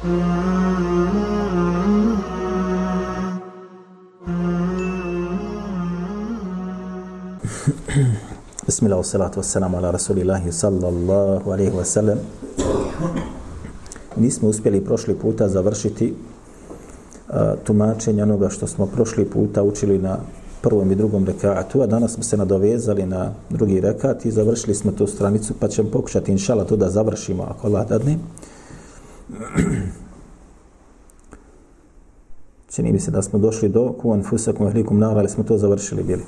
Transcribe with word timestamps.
بسم 0.00 0.08
الله 8.86 8.96
والصلاة 8.96 9.30
والسلام 9.36 9.76
على 9.76 9.90
رسول 9.90 10.18
الله 10.18 10.50
صلى 10.50 10.88
الله 10.88 11.52
عليه 11.52 11.70
وسلم 11.76 12.18
Nismo 14.16 14.48
uspjeli 14.48 14.84
prošli 14.84 15.14
puta 15.14 15.48
završiti 15.48 16.14
uh, 17.28 17.34
tumačenje 17.64 18.22
onoga 18.22 18.48
što 18.48 18.66
smo 18.66 18.86
prošli 18.86 19.24
puta 19.24 19.62
učili 19.62 19.98
na 19.98 20.18
prvom 20.62 20.92
i 20.92 20.94
drugom 20.94 21.26
rekatu, 21.26 21.82
a 21.82 21.86
danas 21.86 22.12
smo 22.12 22.22
se 22.22 22.36
nadovezali 22.36 23.06
na 23.06 23.32
drugi 23.50 23.80
rekat 23.80 24.24
i 24.24 24.30
završili 24.30 24.74
smo 24.74 24.92
tu 24.92 25.06
stranicu, 25.06 25.54
pa 25.60 25.68
ćemo 25.68 25.90
pokušati 25.90 26.32
inšala 26.32 26.64
to 26.64 26.76
da 26.76 26.90
završimo 26.90 27.42
ako 27.42 27.66
Allah 27.66 27.88
dadne. 27.88 28.18
Čini 32.70 32.92
mi 32.92 33.00
se 33.00 33.10
da 33.10 33.22
smo 33.22 33.38
došli 33.38 33.68
do 33.68 33.92
kuvan 33.92 34.22
fusakum 34.22 34.66
ehlikum 34.66 34.98
nara, 34.98 35.18
ali 35.18 35.28
smo 35.28 35.44
to 35.44 35.58
završili 35.58 36.02
bili. 36.02 36.22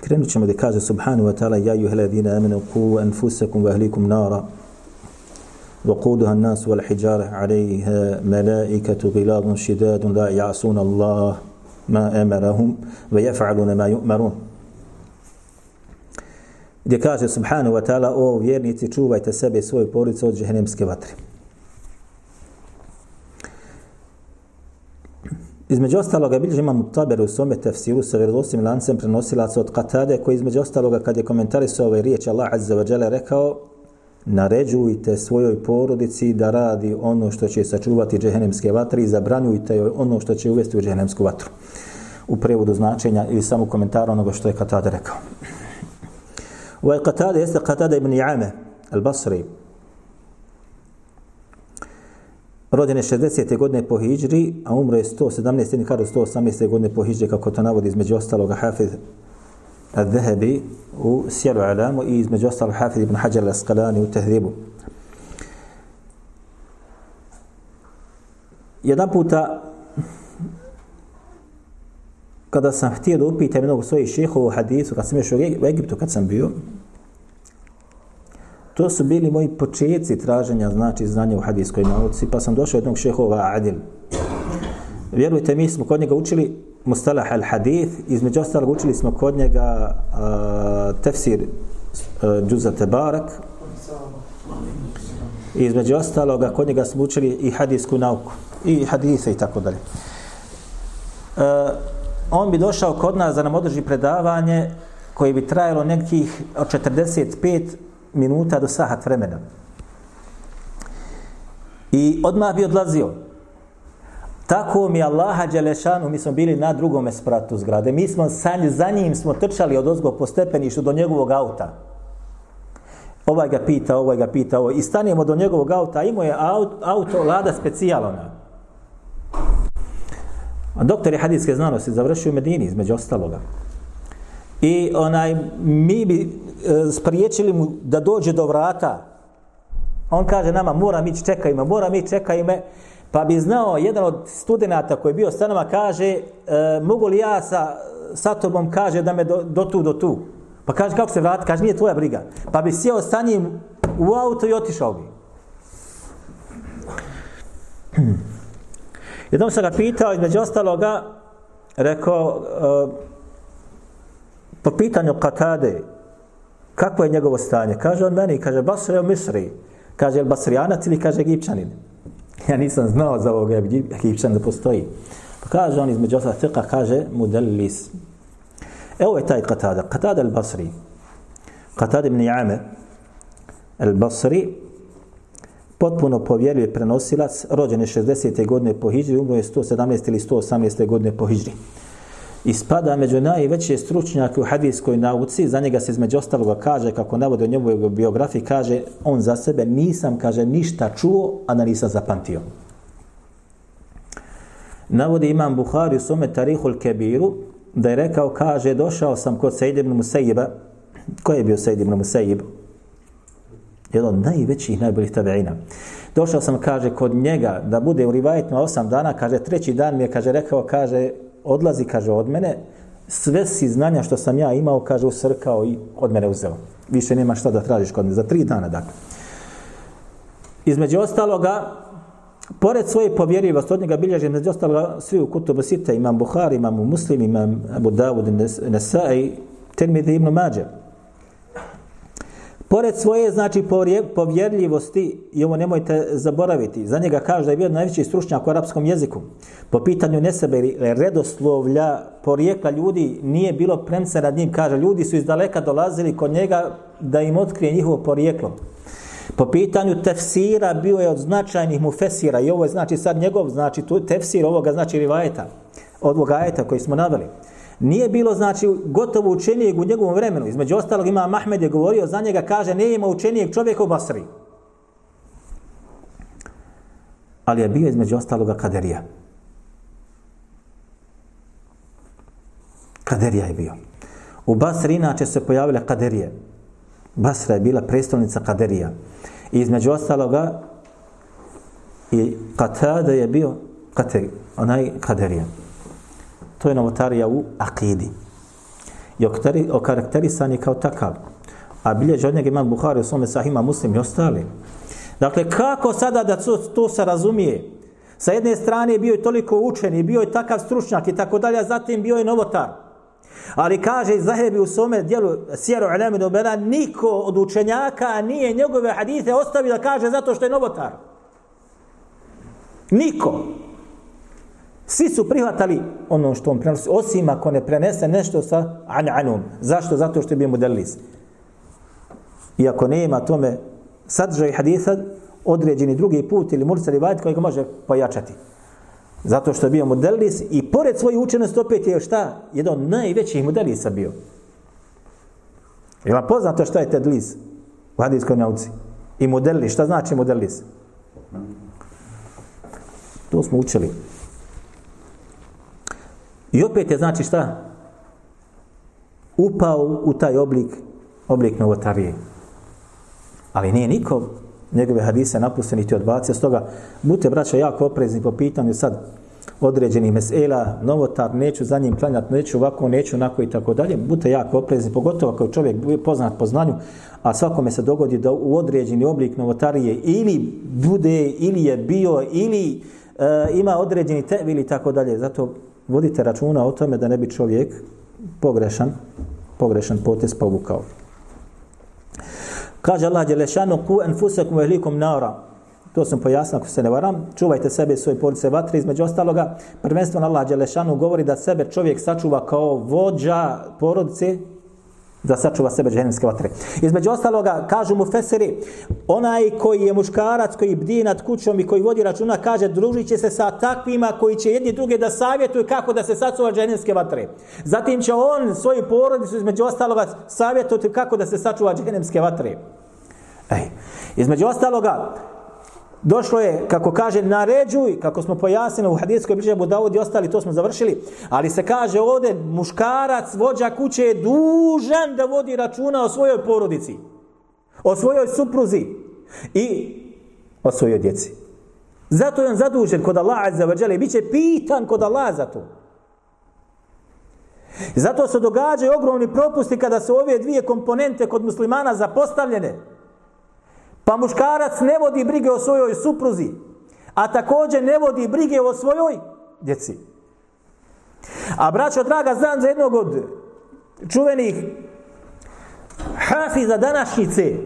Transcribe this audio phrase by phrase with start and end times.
[0.00, 4.06] Krenut ćemo da kaže subhanu wa ta'ala ja juhe ladina amenu ku anfusakum wa ahlikum
[4.08, 4.44] nara
[5.86, 11.36] وقودها الناس والحجارة عليها ملائكة غلاظ شداد لا يعصون الله
[11.88, 12.76] ما أمرهم
[13.12, 14.45] ويفعلون ما يؤمرون
[16.86, 21.10] gdje kaže subhanahu wa ta'ala o vjernici čuvajte sebe i svoju porodicu od džehennemske vatre.
[25.68, 30.34] Između ostaloga bilježi imam taberu u svome tefsiru sa vjerozosim lancem prenosilaca od Katade koji
[30.34, 33.58] između ostaloga kad je komentarisao ove riječi Allah Azza wa jale rekao
[34.24, 40.20] naređujte svojoj porodici da radi ono što će sačuvati džehennemske vatre i zabranjujte joj ono
[40.20, 41.50] što će uvesti u džehennemsku vatru.
[42.28, 45.16] U prevodu značenja ili samo komentar onoga što je Katade rekao.
[47.04, 48.52] Katada jeste Katada ibn Iame,
[48.90, 49.44] al-Basri.
[52.70, 53.56] Rođen je 60.
[53.56, 55.84] godine po Hidžri, a umro je 117.
[55.84, 56.68] kada 118.
[56.68, 58.90] godine po Hidžri, kako to navodi između ostaloga Hafiz
[59.94, 60.60] al-Zahabi
[61.02, 64.52] u Sjelu Alamu i između ostalo Hafid ibn Hajar al-Asqalani u Tehribu.
[68.82, 69.65] Jedan puta
[72.56, 75.96] kada sam htio da upitam jednog svojih šehova u hadisu, kad sam još u Egiptu
[75.96, 76.50] kad sam bio,
[78.74, 82.98] to su bili moji početci traženja, znači znanja u hadiskoj nauci, pa sam došao jednog
[82.98, 83.74] šehova Adil.
[85.12, 89.94] Vjerujte, mi smo kod njega učili mustalah al hadith između ostalog učili smo kod njega
[89.94, 93.30] uh, tefsir uh, džuza tebarak
[95.54, 98.32] i između ostaloga kod njega smo učili i hadijsku nauku
[98.64, 99.78] i hadise i tako dalje
[101.36, 101.42] uh,
[102.30, 104.70] on bi došao kod nas da nam održi predavanje
[105.14, 107.76] koje bi trajalo nekih od 45
[108.12, 109.38] minuta do sahat vremena
[111.92, 113.12] i odmah bi odlazio
[114.46, 117.92] Tako mi Allaha Đelešanu, mi smo bili na drugom spratu zgrade.
[117.92, 121.72] Mi smo sanj, za njim smo trčali od ozgo po stepeništu do njegovog auta.
[123.26, 124.74] Ovaj ga pita, ovaj ga pita, ovaj.
[124.76, 128.30] I stanemo do njegovog auta, imao je auto, auto Lada specijalona.
[130.78, 133.40] A doktor je hadijske znanosti završio u Medini, između ostaloga.
[134.60, 139.06] I onaj, mi bi e, spriječili mu da dođe do vrata.
[140.10, 142.62] On kaže nama, moram ići, čekaj me, moram ići, čekaj me.
[143.10, 146.20] Pa bi znao, jedan od studenta koji je bio stanova kaže, e,
[146.82, 147.76] mogu li ja sa,
[148.14, 150.18] sa tobom, kaže, da me do, do tu, do tu.
[150.64, 151.46] Pa kaže, kako se vrati?
[151.46, 152.22] Kaže, nije tvoja briga.
[152.52, 153.60] Pa bi sjeo sa njim
[153.98, 155.02] u auto i otišao bi.
[159.36, 161.02] Jednom sam ga pitao, između ostaloga,
[161.76, 162.42] rekao,
[162.86, 162.94] uh,
[164.62, 165.82] po pitanju Katade,
[166.74, 167.74] kako je njegovo stanje?
[167.78, 169.50] Kaže on meni, kaže, Basra je u Misri.
[169.96, 171.68] Kaže, je li Basrijanac ili kaže Egipćanin?
[172.48, 174.84] ja nisam znao za ovog Egipćan da postoji.
[175.42, 177.90] Pa kaže on između osla fiqa, kaže mudellis.
[178.98, 180.68] Evo je taj Katada, Katada al-Basri.
[181.74, 182.58] Katada ibn Jame
[183.78, 184.65] al-Basri,
[185.78, 188.46] potpuno povjerljiv prenosilac, rođen je 60.
[188.46, 190.08] godine po Hidžri, umro je 117.
[190.08, 190.86] ili 118.
[190.86, 191.52] godine po Hidžri
[192.46, 197.18] i spada među najveće stručnjake u hadijskoj nauci, za njega se između ostaloga kaže, kako
[197.18, 201.88] navode u njegovoj biografiji, kaže, on za sebe nisam, kaže, ništa čuo, a da nisam
[201.88, 202.40] zapamtio.
[204.88, 207.34] Navodi imam Buhari u svome Tarihul Kebiru,
[207.74, 210.48] da je rekao, kaže, došao sam kod Sejid ibn Musajiba,
[211.22, 212.42] ko je bio Sejid ibn Musajib?
[213.92, 215.52] Jedan od najvećih, najboljih tabeina.
[216.14, 220.04] Došao sam, kaže, kod njega, da bude u rivajetima osam dana, kaže, treći dan mi
[220.04, 221.10] je, kaže, rekao, kaže,
[221.44, 222.56] odlazi, kaže, od mene,
[223.08, 226.56] sve si znanja što sam ja imao, kaže, usrkao i od mene uzeo.
[226.88, 228.14] Više nema šta da tražiš kod mene.
[228.14, 228.90] Za tri dana, dakle.
[230.64, 231.72] Između ostaloga,
[232.58, 236.74] pored svoje povjerljivosti, od njega bilježi, između ostaloga, svi u kutubu sita, imam Buhari, imam
[236.74, 239.32] Muslim, imam Abu Dawud, Nesai,
[239.74, 240.64] Tirmidhi ibn Mađe.
[242.68, 243.64] Pored svoje, znači,
[244.14, 248.86] povjerljivosti, i ovo nemojte zaboraviti, za njega kaže da je bio najveći stručnjak u arapskom
[248.86, 249.20] jeziku,
[249.70, 255.24] po pitanju nesebe redoslovlja, porijekla ljudi, nije bilo premca nad njim, kaže, ljudi su iz
[255.24, 258.56] daleka dolazili kod njega da im otkrije njihovo porijeklo.
[259.36, 263.82] Po pitanju tefsira bio je od značajnih mufesira i ovo je znači sad njegov, znači
[263.82, 265.46] tu tefsir ovoga znači rivajeta,
[266.00, 267.24] od ovoga ajeta koji smo naveli.
[267.80, 270.46] Nije bilo, znači, gotovo učenijeg u njegovom vremenu.
[270.46, 274.22] Između ostalog ima Mahmed je govorio za njega, kaže, ne ima učenijeg čovjeka u Basri.
[277.44, 279.02] Ali je bio između ostaloga kaderija.
[283.04, 283.74] Kaderija je bio.
[284.46, 286.32] U Basri inače se pojavile kaderije.
[287.14, 288.90] Basra je bila predstavnica kaderija.
[289.52, 290.62] I između ostaloga
[292.12, 293.54] i Katada je bio
[293.94, 295.44] kater, onaj kaderija.
[296.58, 298.10] To je novotarija u akidi.
[299.18, 299.26] I
[299.70, 301.14] okarakterisan je kao takav.
[301.82, 304.46] A bilježi od njega imam Buhari u svome sahima muslim i ostali.
[305.20, 307.70] Dakle, kako sada da to, to se razumije?
[308.18, 311.38] Sa jedne strane je bio je toliko učen i bio je takav stručnjak i tako
[311.38, 312.68] dalje, a zatim bio je novotar.
[313.54, 319.34] Ali kaže Zahebi u svome dijelu Sjeru Alemi Nobela, niko od učenjaka nije njegove hadite
[319.34, 320.90] ostavio da kaže zato što je novotar.
[322.90, 323.44] Niko.
[324.86, 329.40] Svi su prihvatali ono što on prenosi, osim ako ne prenese nešto sa an anum.
[329.60, 329.96] Zašto?
[329.96, 330.96] Zato što je bio modelis.
[332.58, 333.58] Iako ne ima tome
[334.06, 334.96] sadržaj haditha,
[335.44, 338.32] određeni drugi put ili mursal i vajt koji ga može pojačati.
[339.24, 342.42] Zato što je bio modelis i pored svoje učenosti opet je šta?
[342.52, 344.12] Jedan od najvećih modelisa bio.
[346.04, 347.34] Je vam poznato šta je tedlis
[347.96, 348.70] u hadijskoj nauci?
[349.18, 350.62] I modelis, šta znači modelis?
[353.30, 353.90] To smo učili.
[356.56, 357.56] I opet je znači šta?
[359.36, 360.66] Upao u taj oblik,
[361.28, 362.14] oblik novotarije.
[363.52, 364.22] Ali nije niko
[364.72, 366.34] njegove hadise napustio niti odbacio.
[366.34, 366.68] Stoga,
[367.02, 369.16] budite braća jako oprezni po pitanju sad
[369.60, 373.96] određenih mesela, novotar, neću za njim klanjati, neću ovako, neću onako i tako dalje.
[373.96, 376.74] Budite jako oprezni, pogotovo ako je čovjek poznat po znanju,
[377.22, 382.82] a svakome se dogodi da u određeni oblik novotarije ili bude, ili je bio, ili
[383.18, 385.18] e, ima određeni te ili tako dalje.
[385.18, 385.54] Zato
[385.88, 387.74] vodite računa o tome da ne bi čovjek
[388.40, 388.92] pogrešan,
[389.58, 390.82] pogrešan potez pa povukao.
[392.80, 395.34] Kaže Allah Đelešanu, ku enfusekum vehlikum nara.
[395.94, 397.26] To sam pojasnio ako se ne varam.
[397.34, 398.78] Čuvajte sebe i svoje porodice vatre.
[398.78, 404.38] Između ostaloga, prvenstveno Allah Đelešanu govori da sebe čovjek sačuva kao vođa porodice
[405.26, 406.50] da sačuva sebe džehennemske vatre.
[406.82, 408.56] Između ostaloga, kažu mu Feseri,
[409.06, 413.18] onaj koji je muškarac, koji bdi nad kućom i koji vodi računa, kaže, družit će
[413.18, 417.28] se sa takvima koji će jedni druge da savjetuju kako da se sačuva džehennemske vatre.
[417.64, 422.58] Zatim će on svoju porodicu, između ostaloga, savjetovati kako da se sačuva džehennemske vatre.
[423.50, 423.70] Ej,
[424.16, 425.14] između ostaloga,
[426.02, 430.40] Došlo je, kako kaže, naređuj, kako smo pojasnili u hadijskoj bliže Budavod i ostali, to
[430.40, 436.08] smo završili, ali se kaže ovdje, muškarac, vođa kuće je dužan da vodi računa o
[436.08, 436.96] svojoj porodici,
[437.84, 438.86] o svojoj supruzi
[439.54, 439.96] i
[440.62, 441.32] o svojoj djeci.
[442.10, 445.46] Zato je on zadužen kod Allah za vađale i bit će pitan kod Allah za
[445.46, 445.62] to.
[447.94, 452.95] Zato se događaju ogromni propusti kada su ove dvije komponente kod muslimana zapostavljene.
[454.06, 456.50] Pa muškarac ne vodi brige o svojoj supruzi,
[457.14, 459.18] a također ne vodi brige o svojoj
[459.60, 459.98] djeci.
[461.58, 463.24] A braćo draga, znam za jednog od
[464.08, 464.54] čuvenih
[466.18, 467.56] hafiza današnjice,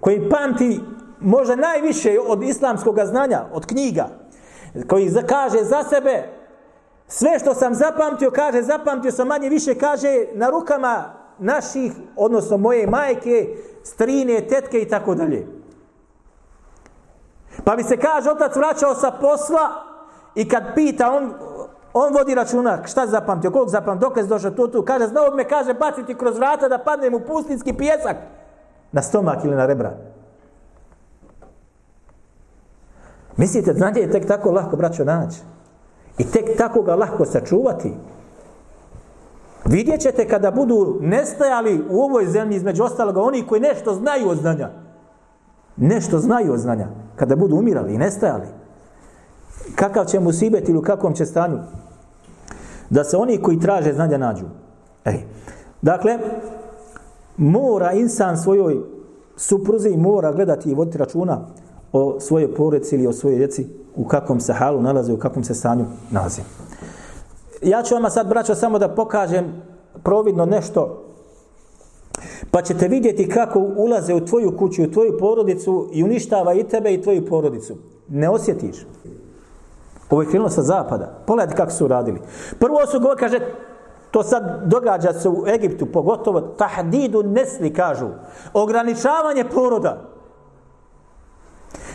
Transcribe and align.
koji 0.00 0.28
pamti 0.28 0.80
možda 1.20 1.56
najviše 1.56 2.18
od 2.26 2.42
islamskog 2.42 2.98
znanja, 3.04 3.44
od 3.52 3.66
knjiga, 3.66 4.08
koji 4.88 5.12
kaže 5.26 5.64
za 5.64 5.84
sebe, 5.84 6.28
sve 7.08 7.38
što 7.38 7.54
sam 7.54 7.74
zapamtio, 7.74 8.30
kaže, 8.30 8.62
zapamtio 8.62 9.12
sam 9.12 9.28
manje 9.28 9.48
više, 9.48 9.74
kaže, 9.74 10.26
na 10.32 10.50
rukama 10.50 11.04
naših, 11.38 11.92
odnosno 12.16 12.56
moje 12.56 12.86
majke, 12.86 13.56
strine, 13.82 14.48
tetke 14.48 14.80
i 14.80 14.88
tako 14.88 15.14
dalje. 15.14 15.63
Pa 17.64 17.76
mi 17.76 17.82
se 17.82 17.96
kaže, 17.96 18.30
otac 18.30 18.56
vraćao 18.56 18.94
sa 18.94 19.10
posla 19.10 19.68
i 20.34 20.48
kad 20.48 20.62
pita, 20.74 21.12
on, 21.12 21.32
on 21.92 22.14
vodi 22.14 22.34
računa, 22.34 22.86
šta 22.86 23.06
zapamtio, 23.06 23.50
koliko 23.50 23.70
zapamtio, 23.70 24.08
dok 24.08 24.16
je 24.16 24.22
došao 24.22 24.50
tu, 24.50 24.68
tu, 24.68 24.82
kaže, 24.82 25.06
znao 25.06 25.30
me, 25.34 25.48
kaže, 25.48 25.74
baciti 25.74 26.14
kroz 26.14 26.36
vrata 26.36 26.68
da 26.68 26.78
padnem 26.78 27.14
u 27.14 27.20
pustinski 27.20 27.72
pjesak 27.72 28.16
na 28.92 29.02
stomak 29.02 29.44
ili 29.44 29.56
na 29.56 29.66
rebra. 29.66 29.92
Mislite, 33.36 33.72
znanje 33.72 34.00
je 34.00 34.10
tek 34.10 34.26
tako 34.26 34.50
lahko, 34.50 34.76
braćo, 34.76 35.04
naći. 35.04 35.38
I 36.18 36.24
tek 36.30 36.56
tako 36.58 36.82
ga 36.82 36.94
lahko 36.94 37.24
sačuvati. 37.24 37.92
Vidjet 39.64 40.00
ćete 40.00 40.28
kada 40.28 40.50
budu 40.50 40.98
nestajali 41.00 41.84
u 41.90 42.02
ovoj 42.02 42.26
zemlji 42.26 42.56
između 42.56 42.84
ostaloga 42.84 43.22
oni 43.22 43.46
koji 43.46 43.60
nešto 43.60 43.94
znaju 43.94 44.28
od 44.28 44.38
znanja 44.38 44.83
nešto 45.76 46.18
znaju 46.18 46.52
od 46.52 46.58
znanja, 46.58 46.88
kada 47.16 47.36
budu 47.36 47.56
umirali 47.56 47.94
i 47.94 47.98
nestajali, 47.98 48.46
kakav 49.74 50.04
će 50.04 50.20
mu 50.20 50.32
sibeti 50.32 50.70
ili 50.70 50.78
u 50.78 50.82
kakvom 50.82 51.14
će 51.14 51.26
stanju, 51.26 51.58
da 52.90 53.04
se 53.04 53.16
oni 53.16 53.42
koji 53.42 53.60
traže 53.60 53.92
znanja 53.92 54.18
nađu. 54.18 54.44
Ej. 55.04 55.24
Dakle, 55.82 56.18
mora 57.36 57.92
insan 57.92 58.36
svojoj 58.38 58.80
supruzi 59.36 59.96
mora 59.96 60.32
gledati 60.32 60.70
i 60.70 60.74
voditi 60.74 60.98
računa 60.98 61.46
o 61.92 62.20
svojoj 62.20 62.54
porodici 62.54 62.94
ili 62.94 63.06
o 63.06 63.12
svojoj 63.12 63.38
djeci, 63.38 63.66
u 63.96 64.04
kakvom 64.04 64.40
se 64.40 64.52
halu 64.52 64.82
nalaze, 64.82 65.12
u 65.12 65.18
kakvom 65.18 65.44
se 65.44 65.54
stanju 65.54 65.84
nalaze. 66.10 66.42
Ja 67.62 67.82
ću 67.82 67.94
vama 67.94 68.10
sad, 68.10 68.28
braćo, 68.28 68.54
samo 68.54 68.78
da 68.78 68.94
pokažem 68.94 69.62
providno 70.02 70.46
nešto 70.46 71.03
Pa 72.50 72.62
ćete 72.62 72.88
vidjeti 72.88 73.28
kako 73.28 73.58
ulaze 73.76 74.14
u 74.14 74.26
tvoju 74.26 74.56
kuću, 74.56 74.82
u 74.82 74.90
tvoju 74.90 75.18
porodicu 75.18 75.88
i 75.92 76.04
uništava 76.04 76.54
i 76.54 76.64
tebe 76.64 76.94
i 76.94 77.02
tvoju 77.02 77.26
porodicu. 77.26 77.74
Ne 78.08 78.28
osjetiš. 78.28 78.86
Ovo 80.10 80.22
je 80.22 80.28
krenulo 80.28 80.50
sa 80.50 80.62
zapada. 80.62 81.18
Pogledajte 81.26 81.56
kako 81.56 81.72
su 81.72 81.88
radili. 81.88 82.20
Prvo 82.58 82.86
su 82.86 83.00
govorili, 83.00 83.20
kaže, 83.20 83.38
to 84.10 84.22
sad 84.22 84.62
događa 84.64 85.12
se 85.12 85.28
u 85.28 85.44
Egiptu, 85.46 85.86
pogotovo 85.86 86.40
tahdidu 86.40 87.22
nesli, 87.22 87.74
kažu. 87.74 88.06
Ograničavanje 88.52 89.44
poroda. 89.44 90.14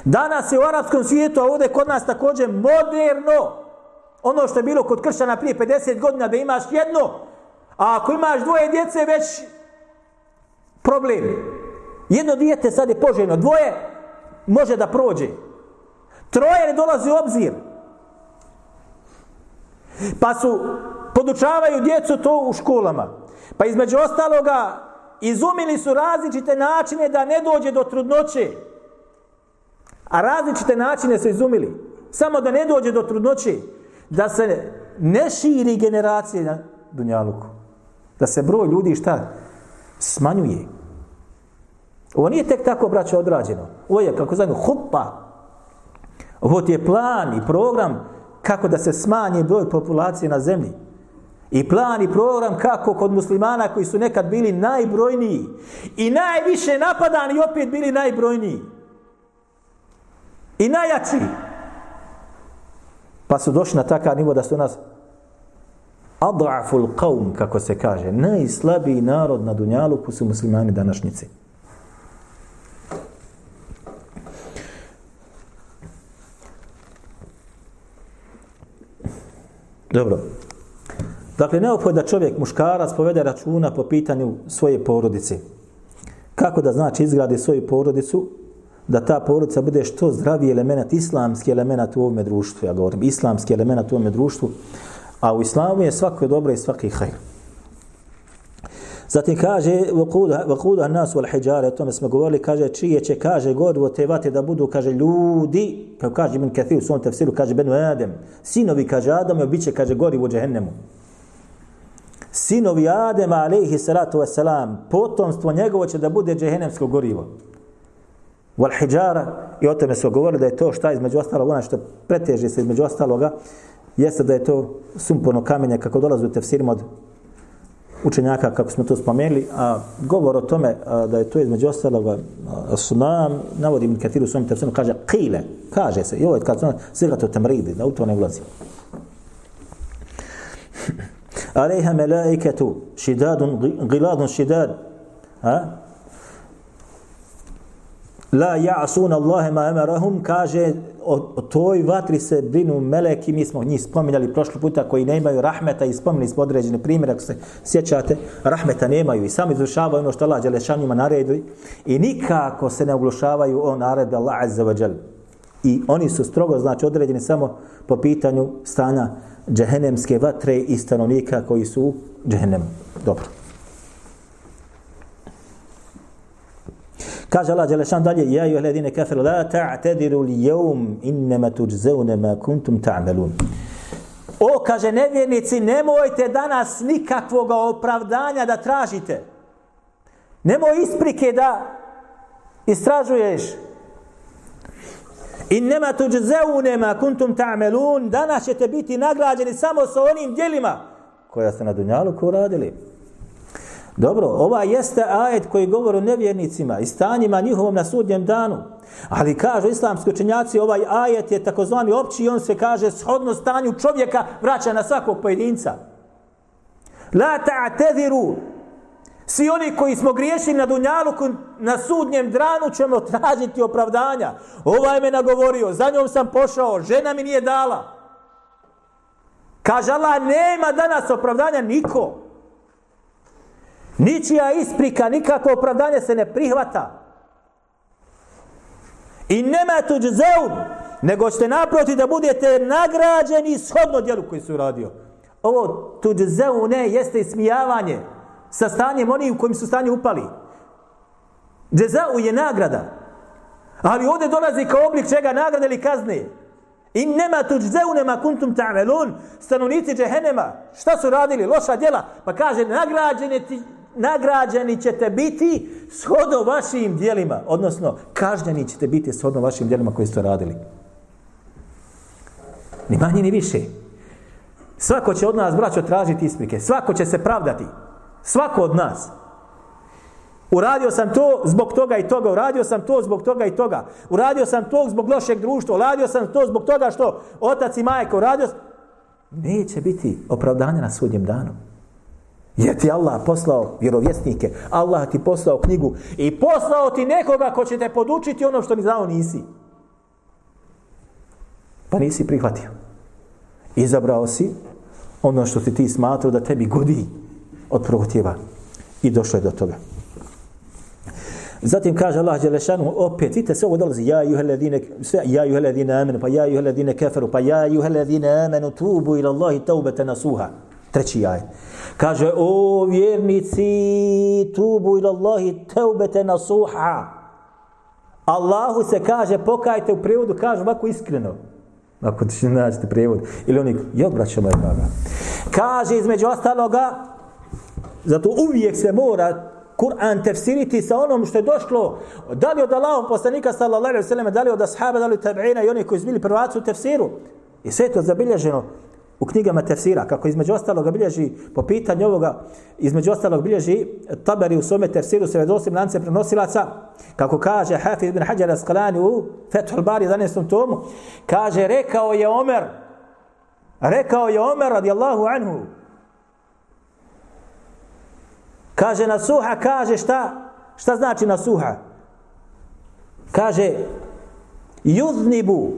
Danas 0.05 0.51
je 0.51 0.59
u 0.59 0.61
arapskom 0.61 1.03
svijetu, 1.03 1.39
a 1.39 1.43
ovdje 1.43 1.67
kod 1.67 1.87
nas 1.87 2.05
također 2.05 2.51
moderno. 2.51 3.51
Ono 4.23 4.47
što 4.47 4.59
je 4.59 4.63
bilo 4.63 4.83
kod 4.83 5.01
kršćana 5.01 5.35
prije 5.35 5.57
50 5.57 5.99
godina, 5.99 6.27
da 6.27 6.37
imaš 6.37 6.63
jedno, 6.71 7.09
a 7.77 7.97
ako 8.01 8.11
imaš 8.11 8.43
dvoje 8.43 8.69
djece, 8.69 9.05
već 9.05 9.23
problem. 10.81 11.35
Jedno 12.09 12.35
dijete 12.35 12.71
sad 12.71 12.89
je 12.89 12.99
poželjno, 12.99 13.37
dvoje 13.37 13.73
može 14.47 14.77
da 14.77 14.87
prođe. 14.87 15.27
Troje 16.29 16.67
ne 16.67 16.73
dolazi 16.73 17.09
u 17.09 17.15
obzir. 17.23 17.53
Pa 20.19 20.33
su, 20.33 20.59
podučavaju 21.15 21.81
djecu 21.81 22.17
to 22.17 22.47
u 22.49 22.53
školama. 22.53 23.07
Pa 23.57 23.65
između 23.65 23.97
ostaloga, 23.97 24.89
izumili 25.21 25.77
su 25.77 25.93
različite 25.93 26.55
načine 26.55 27.09
da 27.09 27.25
ne 27.25 27.41
dođe 27.43 27.71
do 27.71 27.83
trudnoće. 27.83 28.51
A 30.09 30.21
različite 30.21 30.75
načine 30.75 31.19
su 31.19 31.29
izumili. 31.29 31.89
Samo 32.11 32.41
da 32.41 32.51
ne 32.51 32.65
dođe 32.65 32.91
do 32.91 33.03
trudnoće. 33.03 33.55
Da 34.09 34.29
se 34.29 34.71
ne 34.99 35.29
širi 35.29 35.75
generacije 35.75 36.43
na 36.43 36.57
Dunjaluku. 36.91 37.47
Da 38.19 38.27
se 38.27 38.43
broj 38.43 38.67
ljudi 38.67 38.95
šta? 38.95 39.27
Smanjuje. 39.99 40.67
Ovo 42.15 42.29
nije 42.29 42.47
tek 42.47 42.65
tako, 42.65 42.87
braćo, 42.87 43.17
odrađeno. 43.17 43.67
Ovo 43.89 43.99
je, 43.99 44.15
kako 44.15 44.35
zovemo, 44.35 44.55
hupa. 44.55 45.29
Ovo 46.41 46.61
ti 46.61 46.71
je 46.71 46.85
plan 46.85 47.37
i 47.37 47.45
program 47.47 48.09
kako 48.41 48.67
da 48.67 48.77
se 48.77 48.93
smanji 48.93 49.43
broj 49.43 49.69
populacije 49.69 50.29
na 50.29 50.39
zemlji. 50.39 50.71
I 51.51 51.69
plan 51.69 52.01
i 52.01 52.11
program 52.11 52.57
kako 52.57 52.93
kod 52.93 53.11
muslimana 53.11 53.73
koji 53.73 53.85
su 53.85 53.99
nekad 53.99 54.29
bili 54.29 54.51
najbrojniji 54.51 55.45
i 55.97 56.09
najviše 56.09 56.77
napadani 56.77 57.33
i 57.33 57.51
opet 57.51 57.69
bili 57.69 57.91
najbrojniji. 57.91 58.61
I 60.57 60.69
najjači. 60.69 61.19
Pa 63.27 63.39
su 63.39 63.51
došli 63.51 63.77
na 63.77 63.83
takav 63.83 64.17
nivo 64.17 64.33
da 64.33 64.43
su 64.43 64.57
nas 64.57 64.77
adaful 66.19 66.87
qawm, 66.95 67.35
kako 67.37 67.59
se 67.59 67.77
kaže, 67.77 68.11
najslabiji 68.11 69.01
narod 69.01 69.45
na 69.45 69.53
Dunjaluku 69.53 70.11
su 70.11 70.25
muslimani 70.25 70.71
današnjici. 70.71 71.27
Dobro. 79.91 80.19
Dakle, 81.37 81.59
neophodno 81.59 82.01
da 82.01 82.07
čovjek, 82.07 82.37
muškarac, 82.37 82.93
povede 82.97 83.23
računa 83.23 83.73
po 83.73 83.83
pitanju 83.83 84.33
svoje 84.47 84.83
porodice. 84.83 85.37
Kako 86.35 86.61
da 86.61 86.73
znači 86.73 87.03
izgradi 87.03 87.37
svoju 87.37 87.67
porodicu, 87.67 88.27
da 88.87 89.05
ta 89.05 89.19
porodica 89.19 89.61
bude 89.61 89.83
što 89.83 90.11
zdraviji 90.11 90.51
element, 90.51 90.93
islamski 90.93 91.51
element 91.51 91.95
u 91.95 92.01
ovome 92.01 92.23
društvu, 92.23 92.65
ja 92.67 92.73
govorim, 92.73 93.03
islamski 93.03 93.53
element 93.53 93.91
u 93.91 93.95
ovome 93.95 94.11
društvu, 94.11 94.49
a 95.19 95.33
u 95.33 95.41
islamu 95.41 95.83
je 95.83 95.91
svako 95.91 96.27
dobro 96.27 96.53
i 96.53 96.57
svaki 96.57 96.89
hajr. 96.89 97.13
Zatim 99.09 99.37
kaže 99.37 99.81
vakuda 100.47 100.87
nas 100.87 101.15
wal 101.15 101.31
hijjare, 101.31 101.67
o 101.67 101.71
tome 101.71 101.91
smo 101.91 102.07
govorili, 102.07 102.41
kaže 102.41 102.69
čije 102.69 102.99
će, 102.99 103.15
kaže 103.19 103.53
gorvo 103.53 103.89
te 103.89 104.05
vate 104.05 104.31
da 104.31 104.41
budu, 104.41 104.67
kaže 104.67 104.91
ljudi, 104.91 105.95
kao 106.01 106.09
kaže 106.09 106.35
Ibn 106.35 106.49
Kathir 106.49 106.77
u 106.77 106.81
svom 106.81 107.01
tefsiru, 107.01 107.31
kaže 107.31 107.53
Benu 107.53 107.73
Adem, 107.73 108.13
sinovi, 108.43 108.87
kaže 108.87 109.11
Adam, 109.11 109.49
bit 109.49 109.63
će, 109.63 109.71
kaže 109.71 109.95
gorivo 109.95 110.27
džehennemu. 110.27 110.71
Sinovi 112.31 112.89
Adema, 112.89 113.35
alaihi 113.35 113.77
salatu 113.77 114.17
wasalam, 114.19 114.75
potomstvo 114.89 115.51
njegovo 115.51 115.85
će 115.85 115.97
da 115.97 116.09
bude 116.09 116.35
džehennemsko 116.35 116.87
gorivo. 116.87 117.27
Wal 118.57 118.79
hijjara, 118.79 119.49
i 119.61 119.67
o 119.67 119.73
tome 119.73 119.95
smo 119.95 120.09
govorili 120.09 120.39
da 120.39 120.45
je 120.45 120.55
to 120.55 120.73
šta 120.73 120.91
između 120.91 121.19
ostalog, 121.19 121.49
ona 121.49 121.61
što 121.61 121.77
preteže 122.07 122.49
se 122.49 122.61
između 122.61 122.83
ostaloga, 122.83 123.31
jeste 123.99 124.23
da 124.23 124.33
je 124.33 124.43
to 124.43 124.79
sumporno 124.95 125.43
kamenje 125.43 125.77
kako 125.77 125.99
dolazi 125.99 126.25
u 126.25 126.31
tefsirima 126.31 126.71
od 126.71 126.81
učenjaka, 128.03 128.53
kako 128.53 128.71
smo 128.71 128.83
to 128.83 128.95
spomenuli, 128.95 129.47
a 129.55 129.79
govor 130.01 130.37
o 130.37 130.41
tome 130.41 130.75
a, 130.85 131.07
da 131.07 131.17
je 131.17 131.29
to 131.29 131.39
između 131.39 131.67
ostalog 131.67 132.19
sunam, 132.75 133.41
navodi 133.57 133.85
Ibn 133.85 133.99
Kathir 133.99 134.23
u 134.23 134.27
svom 134.27 134.47
tefsiru, 134.47 134.71
kaže 134.71 134.93
qile, 135.07 135.41
kaže 135.73 136.03
se, 136.03 136.17
i 136.17 136.25
ovo 136.25 136.35
je 136.35 136.41
kad 136.41 136.59
sunam, 136.59 136.75
svega 136.93 137.15
to 137.15 137.27
temridi, 137.27 137.75
da 137.75 137.85
u 137.85 137.91
to 137.91 138.05
ne 138.05 138.15
ulazi. 138.15 138.41
Alejha 141.53 141.93
melaiketu, 141.93 142.75
šidadun, 142.95 143.77
giladun 143.89 144.27
šidad, 144.27 144.77
a? 145.41 145.88
La 148.31 148.57
ja'sun 148.57 149.13
Allahe 149.13 149.51
ma 149.51 149.69
emarahum, 149.69 150.21
kaže, 150.23 150.73
o, 151.05 151.13
o 151.35 151.41
toj 151.41 151.83
vatri 151.83 152.19
se 152.19 152.41
brinu 152.41 152.79
meleki, 152.79 153.33
mi 153.33 153.45
smo 153.45 153.63
njih 153.63 153.81
spominjali 153.81 154.33
prošli 154.33 154.61
puta, 154.61 154.83
koji 154.89 155.05
ne 155.05 155.17
imaju 155.17 155.41
rahmeta 155.41 155.85
i 155.85 155.93
spominjali 155.93 156.27
smo 156.27 156.43
određene 156.43 156.77
primjere, 156.77 157.11
ako 157.11 157.21
se 157.21 157.35
sjećate, 157.63 158.17
rahmeta 158.43 158.87
nemaju 158.87 159.23
i 159.23 159.29
sami 159.29 159.53
izvršavaju 159.53 159.99
ono 159.99 160.11
što 160.11 160.25
Allah 160.25 160.43
Đelešanjima 160.43 160.95
naredi 160.95 161.43
i 161.85 161.99
nikako 161.99 162.69
se 162.69 162.85
ne 162.85 162.93
oglušavaju 162.93 163.61
o 163.63 163.75
naredbe 163.75 164.15
Allah 164.15 164.43
Azza 164.43 164.63
wa 164.63 164.81
Jal. 164.81 164.91
I 165.63 165.81
oni 165.87 166.09
su 166.09 166.23
strogo, 166.23 166.59
znači, 166.59 166.85
određeni 166.85 167.19
samo 167.19 167.57
po 167.87 167.97
pitanju 167.97 168.49
stanja 168.63 169.09
džehennemske 169.49 170.19
vatre 170.19 170.57
i 170.57 170.77
stanovnika 170.77 171.41
koji 171.47 171.65
su 171.65 171.81
u 171.81 171.93
džehennemu. 172.27 172.65
Dobro. 173.05 173.38
Kaže 177.29 177.51
Allah 177.51 177.69
Đelešan 177.69 178.03
dalje, 178.03 178.33
ja 178.33 178.45
ju 178.45 178.59
hledine 178.59 178.91
kafiru, 178.91 179.21
la 179.23 179.49
ta'tadiru 179.49 180.21
li 180.21 180.43
jevm 180.43 180.97
innama 181.01 181.49
tuđzevne 181.49 182.15
ma 182.15 182.35
kuntum 182.39 182.81
ta'melun. 182.81 183.29
O, 184.39 184.63
kaže 184.65 184.91
nevjernici, 184.91 185.59
nemojte 185.59 186.27
danas 186.27 186.79
nikakvog 186.79 187.51
opravdanja 187.51 188.45
da 188.45 188.57
tražite. 188.57 189.21
Nemoj 190.43 190.81
isprike 190.83 191.31
da 191.31 191.61
istražuješ. 192.65 193.41
Innema 195.49 195.93
tuđzevne 195.93 196.77
ma 196.77 196.99
kuntum 196.99 197.35
ta'melun. 197.35 198.09
Danas 198.09 198.45
ćete 198.45 198.67
biti 198.67 198.97
nagrađeni 198.97 199.53
samo 199.53 199.85
sa 199.85 200.01
onim 200.03 200.35
dijelima 200.35 200.79
koja 201.29 201.51
ste 201.51 201.63
na 201.63 201.73
dunjalu 201.73 202.15
ko 202.19 202.31
radili. 202.31 202.73
Dobro, 203.99 204.27
ova 204.27 204.63
jeste 204.63 205.03
ajet 205.09 205.47
koji 205.51 205.67
govori 205.67 205.97
o 205.97 206.01
nevjernicima 206.01 206.79
i 206.79 206.85
stanjima 206.85 207.41
njihovom 207.41 207.75
na 207.75 207.83
sudnjem 207.83 208.25
danu. 208.25 208.57
Ali 209.09 209.37
kažu 209.37 209.67
islamski 209.67 210.09
učenjaci, 210.09 210.59
ovaj 210.59 210.81
ajet 210.89 211.31
je 211.31 211.43
takozvani 211.43 211.91
opći 211.91 212.23
i 212.23 212.29
on 212.29 212.39
se 212.39 212.57
kaže 212.57 212.91
shodno 212.91 213.33
stanju 213.33 213.73
čovjeka 213.73 214.25
vraća 214.41 214.73
na 214.73 214.83
svakog 214.83 215.17
pojedinca. 215.21 215.73
La 217.13 217.39
ta'tediru. 217.45 218.35
Svi 219.25 219.49
oni 219.49 219.75
koji 219.75 219.95
smo 219.95 220.13
griješili 220.13 220.57
na 220.57 220.65
dunjalu 220.65 221.13
na 221.59 221.77
sudnjem 221.77 222.31
dranu 222.31 222.69
ćemo 222.73 222.99
tražiti 222.99 223.61
opravdanja. 223.61 224.31
Ovaj 224.65 225.01
me 225.01 225.11
nagovorio, 225.11 225.73
za 225.73 225.89
njom 225.89 226.07
sam 226.07 226.27
pošao, 226.27 226.81
žena 226.81 227.13
mi 227.13 227.23
nije 227.23 227.41
dala. 227.41 227.83
Kaže 229.63 229.91
Allah, 229.91 230.21
nema 230.21 230.71
danas 230.71 231.09
opravdanja 231.09 231.61
niko. 231.61 232.28
Ničija 233.99 234.51
isprika, 234.51 235.09
nikakvo 235.09 235.53
opravdanje 235.53 236.01
se 236.01 236.15
ne 236.15 236.33
prihvata. 236.33 236.91
I 239.29 239.43
nema 239.43 239.81
tuđ 239.87 240.01
zeun, 240.01 240.51
nego 241.01 241.29
ćete 241.29 241.47
naproti 241.47 241.95
da 241.95 242.07
budete 242.07 242.59
nagrađeni 242.59 243.57
shodno 243.57 244.01
djelu 244.01 244.23
koji 244.29 244.41
su 244.41 244.57
radio. 244.57 244.91
Ovo 245.43 245.67
tuđ 246.01 246.17
ne 246.69 246.89
jeste 246.89 247.19
ismijavanje 247.19 247.99
sa 248.49 248.69
stanjem 248.69 249.11
onih 249.11 249.33
u 249.33 249.37
kojim 249.37 249.55
su 249.55 249.67
stanje 249.67 249.91
upali. 249.91 250.23
Džezau 251.75 252.19
je 252.19 252.33
nagrada. 252.33 252.83
Ali 253.81 254.07
ovdje 254.07 254.27
dolazi 254.27 254.65
kao 254.65 254.87
oblik 254.87 255.09
čega 255.09 255.33
nagrade 255.33 255.65
ili 255.65 255.81
kazne. 255.81 256.25
I 256.93 257.05
nema 257.05 257.43
tuđ 257.43 257.63
ma 258.05 258.21
kuntum 258.21 258.55
ta'melun. 258.55 259.11
Stanovnici 259.39 259.95
džehenema, 259.95 260.53
Šta 260.79 260.97
su 260.97 261.09
radili? 261.09 261.45
Loša 261.45 261.75
djela. 261.75 262.05
Pa 262.25 262.33
kaže, 262.33 262.65
nagrađeni 262.65 263.45
ti 263.45 263.61
nagrađeni 263.99 264.81
ćete 264.81 265.09
biti 265.09 265.69
shodno 265.91 266.43
vašim 266.43 266.97
dijelima, 266.97 267.39
odnosno 267.47 267.97
kažnjeni 268.13 268.67
ćete 268.67 268.87
biti 268.87 269.13
shodno 269.13 269.41
vašim 269.41 269.67
dijelima 269.67 269.91
koji 269.91 270.07
ste 270.07 270.21
radili. 270.21 270.55
Ni 272.89 272.97
manje 272.97 273.21
ni 273.21 273.31
više. 273.31 273.59
Svako 274.77 275.13
će 275.13 275.27
od 275.27 275.35
nas, 275.35 275.55
braćo, 275.55 275.81
tražiti 275.81 276.25
isprike. 276.25 276.59
Svako 276.59 276.93
će 276.93 277.05
se 277.05 277.23
pravdati. 277.23 277.65
Svako 278.23 278.61
od 278.61 278.75
nas. 278.75 279.09
Uradio 280.51 280.91
sam 280.91 281.13
to 281.13 281.41
zbog 281.45 281.73
toga 281.73 281.97
i 281.97 282.07
toga, 282.07 282.31
uradio 282.31 282.63
sam 282.63 282.81
to 282.81 283.01
zbog 283.01 283.23
toga 283.23 283.45
i 283.45 283.55
toga, 283.55 283.85
uradio 284.09 284.45
sam 284.45 284.63
to 284.69 284.85
zbog 284.89 285.09
lošeg 285.09 285.39
društva, 285.39 285.75
uradio 285.75 286.07
sam 286.07 286.27
to 286.33 286.45
zbog 286.47 286.65
toga 286.65 286.91
što 286.91 287.21
otac 287.39 287.77
i 287.77 287.83
majka 287.83 288.17
uradio 288.17 288.47
sam... 288.47 288.57
Neće 289.31 289.81
biti 289.81 290.17
opravdanja 290.29 290.81
na 290.81 290.89
sudnjem 290.89 291.25
danu. 291.25 291.68
Jer 292.59 292.77
ti 292.77 292.91
Allah 292.91 293.21
poslao 293.25 293.77
vjerovjesnike, 293.81 294.51
Allah 294.69 295.09
ti 295.09 295.19
poslao 295.19 295.59
knjigu 295.59 295.95
i 296.17 296.39
poslao 296.39 296.89
ti 296.95 297.05
nekoga 297.05 297.51
ko 297.55 297.65
će 297.65 297.77
te 297.77 297.89
podučiti 297.89 298.45
ono 298.45 298.61
što 298.61 298.75
ni 298.75 298.81
znao 298.81 299.07
nisi. 299.07 299.39
Pa 301.89 301.99
nisi 301.99 302.27
prihvatio. 302.27 302.69
Izabrao 303.75 304.27
si 304.27 304.51
ono 305.21 305.45
što 305.45 305.59
ti 305.59 305.73
ti 305.73 305.89
smatrao 305.89 306.31
da 306.31 306.39
tebi 306.39 306.65
godi 306.65 307.05
od 307.69 307.83
protjeva. 307.83 308.35
I 309.03 309.09
došlo 309.09 309.37
je 309.37 309.43
do 309.43 309.51
toga. 309.51 309.75
Zatim 311.61 311.95
kaže 311.95 312.19
Allah 312.19 312.41
Đelešanu, 312.41 312.93
opet, 312.95 313.35
vidite, 313.35 313.55
se 313.55 313.65
ovo 313.65 313.77
dolazi, 313.77 314.05
ja 314.07 314.21
juhe 314.21 314.43
ledine, 314.43 314.81
sve, 315.01 315.21
ja 315.25 315.43
juhe 315.43 315.59
ledine 315.59 315.93
amenu, 315.93 316.19
pa 316.19 316.27
ja 316.27 316.45
juhe 316.45 316.61
ledine 316.61 316.93
keferu, 316.93 317.27
pa 317.31 317.39
ja 317.39 317.65
juhe 317.65 317.89
ledine 317.89 318.29
amenu, 318.45 318.71
tubu 318.71 319.17
ila 319.17 319.29
Allahi 319.29 319.59
taubete 319.59 320.05
nasuha. 320.05 320.49
Treći 320.91 321.21
jaj. 321.21 321.41
Kaže, 321.97 322.31
o 322.35 322.85
vjernici, 322.85 324.51
tubu 324.55 324.97
ila 324.97 325.09
Allahi 325.09 325.65
teubete 325.73 326.23
nasuha. 326.23 327.07
Allahu 328.25 328.83
se 328.83 328.99
kaže, 329.03 329.37
pokajte 329.37 329.93
u 329.93 330.01
prijevodu, 330.01 330.35
kaže 330.39 330.61
ovako 330.61 330.87
iskreno. 330.87 331.35
Ako 332.01 332.25
ti 332.25 332.47
ne 332.47 332.61
nađete 332.61 332.87
prijevod. 332.87 333.19
Ili 333.47 333.59
oni, 333.59 333.75
jel 333.93 334.09
braćo 334.09 334.41
moja 334.41 334.55
draga? 334.55 334.85
Kaže 335.51 335.97
između 335.97 336.27
ostaloga, 336.27 337.05
zato 338.05 338.29
uvijek 338.29 338.75
se 338.75 338.91
mora 338.91 339.51
Kur'an 339.77 340.23
tefsiriti 340.23 340.81
sa 340.81 340.97
onom 340.97 341.25
što 341.25 341.37
je 341.37 341.41
došlo, 341.41 341.99
da 342.33 342.53
li 342.53 342.61
od 342.61 342.73
Allahom 342.73 343.05
poslanika 343.07 343.53
sallallahu 343.53 343.85
alaihi 343.85 344.05
wa 344.05 344.09
sallam, 344.09 344.33
da 344.33 344.43
li 344.43 344.49
od 344.49 344.61
ashaba, 344.61 344.99
da 344.99 345.07
li 345.07 345.13
od 345.13 345.23
tabi'ina 345.23 345.65
i 345.65 345.69
oni 345.69 345.83
koji 345.83 345.99
su 345.99 346.05
bili 346.05 346.19
prvaci 346.19 346.57
u 346.57 346.61
tefsiru. 346.61 347.09
I 347.63 347.71
sve 347.71 347.89
to 347.89 348.01
zabilježeno 348.01 348.63
u 349.19 349.25
knjigama 349.25 349.61
tefsira, 349.61 350.07
kako 350.07 350.27
između 350.27 350.53
ostalog 350.53 350.91
bilježi 350.91 351.31
po 351.55 351.61
pitanju 351.61 352.05
ovoga, 352.05 352.41
između 352.77 353.11
ostalog 353.11 353.43
bilježi 353.43 353.87
Tabari 354.23 354.57
u 354.57 354.61
svome 354.61 354.87
tefsiru 354.87 355.27
se 355.27 355.39
vedosim 355.39 355.75
lance 355.75 355.99
prenosilaca, 355.99 356.67
kako 357.15 357.39
kaže 357.39 357.77
Hafiz 357.77 358.09
ibn 358.09 358.23
Hajar 358.23 358.51
Asqalani 358.51 358.99
u 358.99 359.25
Fethul 359.51 359.81
Bari 359.81 360.05
11. 360.05 360.49
tomu, 360.49 360.81
kaže, 361.25 361.67
rekao 361.67 362.13
je 362.13 362.27
Omer, 362.27 362.63
rekao 363.79 364.27
je 364.27 364.41
Omer 364.41 364.69
radijallahu 364.71 365.25
anhu, 365.25 365.59
Kaže 368.79 369.07
na 369.07 369.19
suha, 369.19 369.59
kaže 369.59 369.97
šta? 369.97 370.51
Šta 370.77 370.95
znači 370.95 371.25
na 371.25 371.37
suha? 371.37 371.75
Kaže 373.31 373.73
yudnibu, 374.83 375.71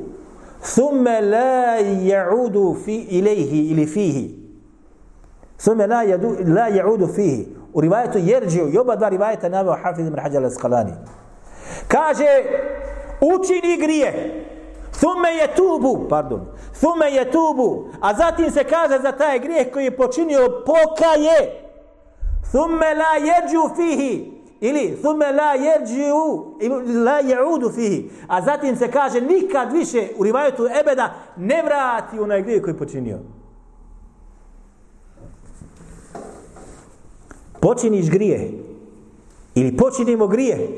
Thumme 0.61 1.21
la 1.21 1.79
ja'udu 1.81 2.75
fi 2.85 2.95
ilaihi 2.95 3.69
ili 3.71 3.85
fihi. 3.85 4.35
Thumme 5.57 5.87
la 5.87 6.03
yadu 6.03 6.37
la 6.45 6.69
ja'udu 6.69 7.07
fihi. 7.15 7.47
U 7.73 7.81
rivajetu 7.81 8.17
jerđiju, 8.17 8.69
i 8.73 8.77
oba 8.77 8.95
dva 8.95 9.09
rivajeta 9.09 9.49
naveo 9.49 9.77
Hafiz 9.83 10.07
ibn 10.07 10.19
Hajar 10.19 10.43
al-Asqalani. 10.43 10.91
Kaže, 11.87 12.27
učini 13.21 13.77
grije, 13.77 14.11
thumme 14.99 15.29
je 15.29 15.47
tubu, 15.55 16.07
pardon, 16.09 16.41
thumme 16.79 17.11
je 17.11 17.31
tubu, 17.31 17.85
a 18.01 18.13
zatim 18.13 18.51
se 18.51 18.63
kaže 18.63 18.99
za 18.99 19.11
taj 19.11 19.39
grijeh 19.39 19.71
koji 19.71 19.83
je 19.85 19.97
počinio 19.97 20.63
pokaje, 20.65 21.69
thumme 22.51 22.93
la 22.93 23.15
jeđu 23.25 23.75
fihi 23.75 24.40
ili 24.61 24.97
thumme 25.01 25.31
la 25.31 25.53
jeđu 25.53 27.03
la 27.05 27.19
jeudu 27.19 27.69
fihi. 27.69 28.09
A 28.27 28.41
zatim 28.41 28.75
se 28.75 28.91
kaže 28.91 29.21
nikad 29.21 29.73
više 29.73 30.07
u 30.17 30.23
rivajetu 30.23 30.67
ebeda 30.81 31.13
ne 31.37 31.63
vrati 31.63 32.19
onaj 32.19 32.41
grijeh 32.41 32.63
koji 32.63 32.77
počinio. 32.77 33.19
Počiniš 37.59 38.09
grije 38.09 38.51
ili 39.55 39.77
počinimo 39.77 40.27
grije 40.27 40.69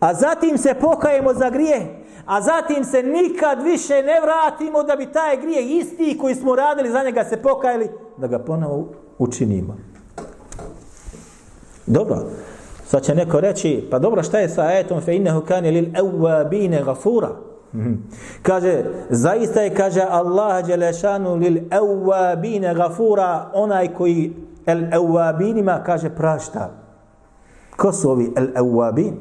a 0.00 0.14
zatim 0.14 0.58
se 0.58 0.74
pokajemo 0.80 1.34
za 1.34 1.50
grije 1.50 2.04
a 2.26 2.40
zatim 2.40 2.84
se 2.84 3.02
nikad 3.02 3.62
više 3.62 4.02
ne 4.02 4.20
vratimo 4.20 4.82
da 4.82 4.96
bi 4.96 5.12
taj 5.12 5.36
grije 5.36 5.78
isti 5.78 6.18
koji 6.20 6.34
smo 6.34 6.56
radili 6.56 6.90
za 6.90 7.02
njega 7.02 7.24
se 7.24 7.42
pokajali 7.42 7.88
da 8.16 8.26
ga 8.26 8.38
ponovo 8.38 8.88
učinimo. 9.18 9.76
Dobro. 11.86 12.16
Sad 12.86 13.02
će 13.02 13.14
neko 13.14 13.40
reći, 13.40 13.88
pa 13.90 13.98
dobro, 13.98 14.22
šta 14.22 14.38
je 14.38 14.48
sa 14.48 14.62
ajetom 14.62 15.00
fe 15.00 15.16
innehu 15.16 15.40
kane 15.40 15.70
lil 15.70 15.84
awabine 15.84 16.84
gafura? 16.84 17.30
Mhm. 17.74 17.94
kaže, 18.42 18.84
zaista 19.10 19.60
je, 19.60 19.74
kaže 19.74 20.00
Allah 20.10 20.66
Đelešanu 20.66 21.34
lil 21.34 21.58
awabine 21.70 22.74
gafura, 22.74 23.50
onaj 23.54 23.94
koji 23.94 24.32
el 24.66 24.82
awabinima, 24.92 25.82
kaže, 25.84 26.10
prašta. 26.10 26.70
Ko 27.76 27.92
su 27.92 28.10
ovi 28.10 28.32
el 28.36 28.46
awabin? 28.54 29.12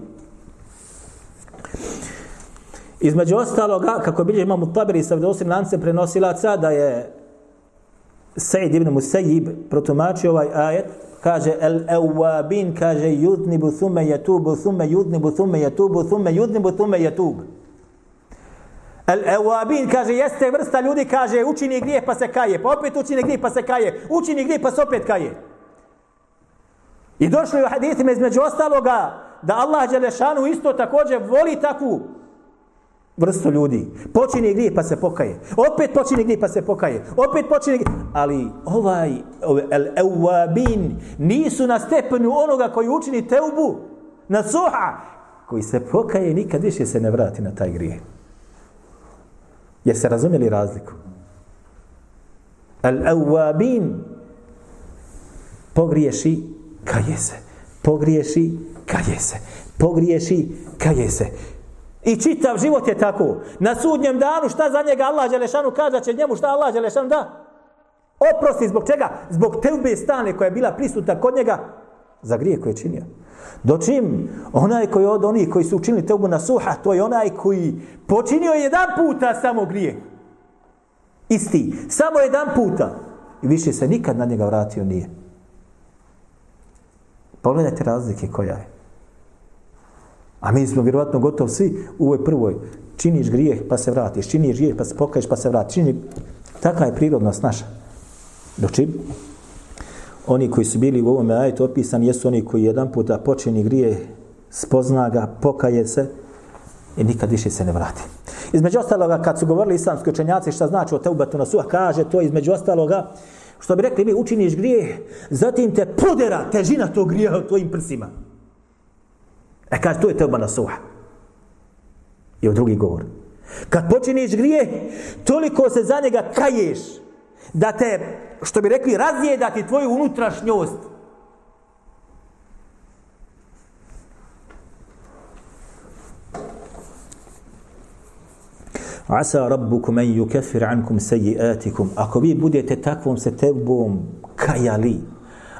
Između 2.99 3.35
ostaloga, 3.35 3.99
kako 4.03 4.23
bilje 4.23 4.41
imamo 4.41 4.65
tabiri 4.65 5.03
sa 5.03 5.15
vdosim 5.15 5.49
lance 5.49 5.81
prenosilaca, 5.81 6.57
da 6.57 6.69
je 6.69 7.13
Sejid 8.37 8.75
ibn 8.75 8.89
Musayyib 8.89 9.49
protumačio 9.69 10.31
ovaj 10.31 10.47
ajet, 10.53 10.85
kaže 11.25 11.57
el 11.61 11.85
awabin 11.89 12.75
kaže 12.79 13.09
yudnibu 13.09 13.71
thumma 13.71 14.01
yatubu 14.01 14.55
thumma 14.55 14.85
yudnibu 14.85 15.31
thumma 15.31 15.57
yatubu 15.57 16.03
thumma 16.03 16.29
yudnibu 16.29 16.71
thumma 16.71 16.97
yatub 16.97 17.35
el 19.07 19.29
awabin 19.29 19.89
kaže 19.89 20.13
jeste 20.13 20.51
vrsta 20.51 20.81
ljudi 20.81 21.05
kaže 21.05 21.43
učini 21.43 21.81
grijeh 21.81 22.05
pa 22.05 22.15
se 22.15 22.27
kaje 22.27 22.63
pa 22.63 22.69
opet 22.69 22.97
učini 22.97 23.23
grijeh 23.23 23.41
pa 23.41 23.49
se 23.49 23.61
kaje 23.61 24.01
učini 24.09 24.43
grijeh 24.43 24.61
pa 24.61 24.71
se 24.71 24.81
opet 24.81 25.05
kaje 25.05 25.41
i 27.19 27.29
došlo 27.29 27.59
je 27.59 27.65
u 27.65 27.69
hadithima 27.69 28.11
između 28.11 28.41
ostaloga 28.41 29.23
da 29.41 29.55
Allah 29.55 29.89
Đelešanu 29.89 30.47
isto 30.47 30.73
također 30.73 31.23
voli 31.23 31.55
takvu 31.61 32.01
vrstu 33.17 33.51
ljudi. 33.51 33.87
Počini 34.13 34.53
grijeh 34.53 34.73
pa 34.75 34.83
se 34.83 34.95
pokaje. 34.95 35.39
Opet 35.57 35.93
počini 35.93 36.23
grijeh 36.23 36.39
pa 36.39 36.47
se 36.47 36.61
pokaje. 36.61 37.05
Opet 37.17 37.45
počini 37.49 37.77
grijeh. 37.77 38.01
Ali 38.13 38.47
ovaj, 38.65 39.11
el 39.71 39.87
awabin 39.95 40.95
nisu 41.17 41.67
na 41.67 41.79
stepenu 41.79 42.31
onoga 42.37 42.71
koji 42.73 42.89
učini 42.89 43.27
teubu, 43.27 43.79
na 44.27 44.43
suha, 44.43 44.97
koji 45.47 45.63
se 45.63 45.79
pokaje 45.79 46.33
nikad 46.33 46.63
više 46.63 46.85
se 46.85 46.99
ne 46.99 47.11
vrati 47.11 47.41
na 47.41 47.51
taj 47.55 47.71
grijeh. 47.71 47.99
Jeste 49.85 50.09
razumjeli 50.09 50.49
razliku? 50.49 50.91
El 52.83 52.97
awabin 52.97 53.93
pogriješi, 55.73 56.43
kaje 56.83 57.17
se. 57.17 57.35
Pogriješi, 57.81 58.57
kaje 58.85 59.19
se. 59.19 59.37
Pogriješi, 59.77 60.51
kaje 60.77 61.09
se. 61.09 61.54
I 62.05 62.15
čitav 62.21 62.57
život 62.57 62.87
je 62.87 62.97
tako. 62.97 63.35
Na 63.59 63.75
sudnjem 63.75 64.19
danu 64.19 64.49
šta 64.49 64.69
za 64.71 64.83
njega 64.87 65.03
Allah 65.03 65.31
Đelešanu 65.31 65.71
kaže 65.71 65.99
će 65.99 66.13
njemu 66.13 66.35
šta 66.35 66.47
Allah 66.47 66.73
Đelešanu 66.73 67.09
da? 67.09 67.45
Oprosti 68.35 68.67
zbog 68.67 68.83
čega? 68.87 69.09
Zbog 69.29 69.61
teube 69.61 69.95
stane 69.95 70.37
koja 70.37 70.45
je 70.45 70.51
bila 70.51 70.71
prisuta 70.71 71.21
kod 71.21 71.35
njega 71.35 71.59
za 72.21 72.37
grije 72.37 72.61
koje 72.61 72.71
je 72.71 72.77
činio. 72.77 73.03
Dočim 73.63 74.29
onaj 74.53 74.87
koji 74.87 75.05
od 75.05 75.25
onih 75.25 75.49
koji 75.49 75.65
su 75.65 75.77
učinili 75.77 76.05
teubu 76.05 76.27
na 76.27 76.39
suha, 76.39 76.73
to 76.83 76.93
je 76.93 77.03
onaj 77.03 77.29
koji 77.29 77.81
počinio 78.07 78.51
jedan 78.51 78.87
puta 78.97 79.41
samo 79.41 79.65
grije. 79.65 80.01
Isti. 81.29 81.73
Samo 81.89 82.19
jedan 82.19 82.47
puta. 82.55 82.95
I 83.41 83.47
više 83.47 83.73
se 83.73 83.87
nikad 83.87 84.17
na 84.17 84.25
njega 84.25 84.45
vratio 84.45 84.83
nije. 84.83 85.09
Pogledajte 87.41 87.83
razlike 87.83 88.27
koja 88.27 88.53
je. 88.53 88.74
A 90.45 90.51
mi 90.51 90.67
smo 90.67 90.81
vjerovatno 90.81 91.19
gotovo 91.19 91.49
svi 91.49 91.77
u 91.99 92.05
ovoj 92.05 92.23
prvoj. 92.23 92.55
Činiš 92.97 93.29
grijeh 93.29 93.59
pa 93.69 93.77
se 93.77 93.91
vratiš, 93.91 94.29
činiš 94.29 94.57
grijeh 94.57 94.75
pa 94.77 94.85
se 94.85 94.95
pokaješ 94.95 95.27
pa 95.27 95.35
se 95.35 95.49
vratiš. 95.49 95.73
Čini... 95.73 95.95
Taka 96.59 96.85
je 96.85 96.95
prirodnost 96.95 97.43
naša. 97.43 97.65
Dočim? 98.57 98.93
oni 100.27 100.51
koji 100.51 100.65
su 100.65 100.79
bili 100.79 101.01
u 101.01 101.07
ovom 101.07 101.31
ajetu 101.31 101.63
opisani 101.63 102.07
jesu 102.07 102.27
oni 102.27 102.45
koji 102.45 102.63
jedan 102.63 102.91
puta 102.91 103.17
počini 103.17 103.63
grijeh, 103.63 103.97
spozna 104.49 105.09
ga, 105.09 105.27
pokaje 105.41 105.87
se 105.87 106.07
i 106.97 107.03
nikad 107.03 107.31
više 107.31 107.49
se 107.49 107.65
ne 107.65 107.71
vrati. 107.71 108.01
Između 108.53 108.79
ostaloga, 108.79 109.21
kad 109.21 109.39
su 109.39 109.45
govorili 109.45 109.75
islamski 109.75 110.09
učenjaci 110.09 110.51
šta 110.51 110.67
znači 110.67 110.95
o 110.95 110.97
teubatu 110.97 111.37
na 111.37 111.45
suha, 111.45 111.67
kaže 111.67 112.09
to 112.09 112.21
između 112.21 112.51
ostaloga, 112.51 113.11
što 113.59 113.75
bi 113.75 113.81
rekli 113.81 114.05
mi 114.05 114.13
učiniš 114.13 114.55
grijeh, 114.55 114.95
zatim 115.29 115.75
te 115.75 115.85
podera 115.85 116.49
težina 116.51 116.87
tog 116.87 117.09
grijeha 117.09 117.37
u 117.37 117.47
tvojim 117.47 117.71
prsima. 117.71 118.09
E 119.71 119.81
kaže, 119.81 119.99
to 120.01 120.09
je 120.09 120.17
teba 120.17 120.37
na 120.37 120.47
suha. 120.47 120.77
I 122.41 122.49
u 122.49 122.53
drugi 122.53 122.75
govor. 122.75 123.05
Kad 123.69 123.89
počiniš 123.89 124.31
grije, 124.31 124.91
toliko 125.23 125.69
se 125.69 125.83
za 125.83 125.99
njega 126.03 126.31
kaješ, 126.35 126.79
da 127.53 127.71
te, 127.71 127.99
što 128.41 128.61
bi 128.61 128.69
rekli, 128.69 128.97
razjeda 128.97 129.49
ti 129.49 129.67
tvoju 129.67 129.89
unutrašnjost. 129.89 130.77
Asa 139.07 139.47
rabbukum 139.47 139.99
en 139.99 140.13
yukafir 140.15 140.63
ankum 140.63 140.99
sayiatikum. 140.99 141.89
Ako 141.95 142.19
vi 142.19 142.35
budete 142.35 142.75
takvom 142.81 143.17
se 143.17 143.37
tebom 143.37 143.99
kajali, 144.35 145.01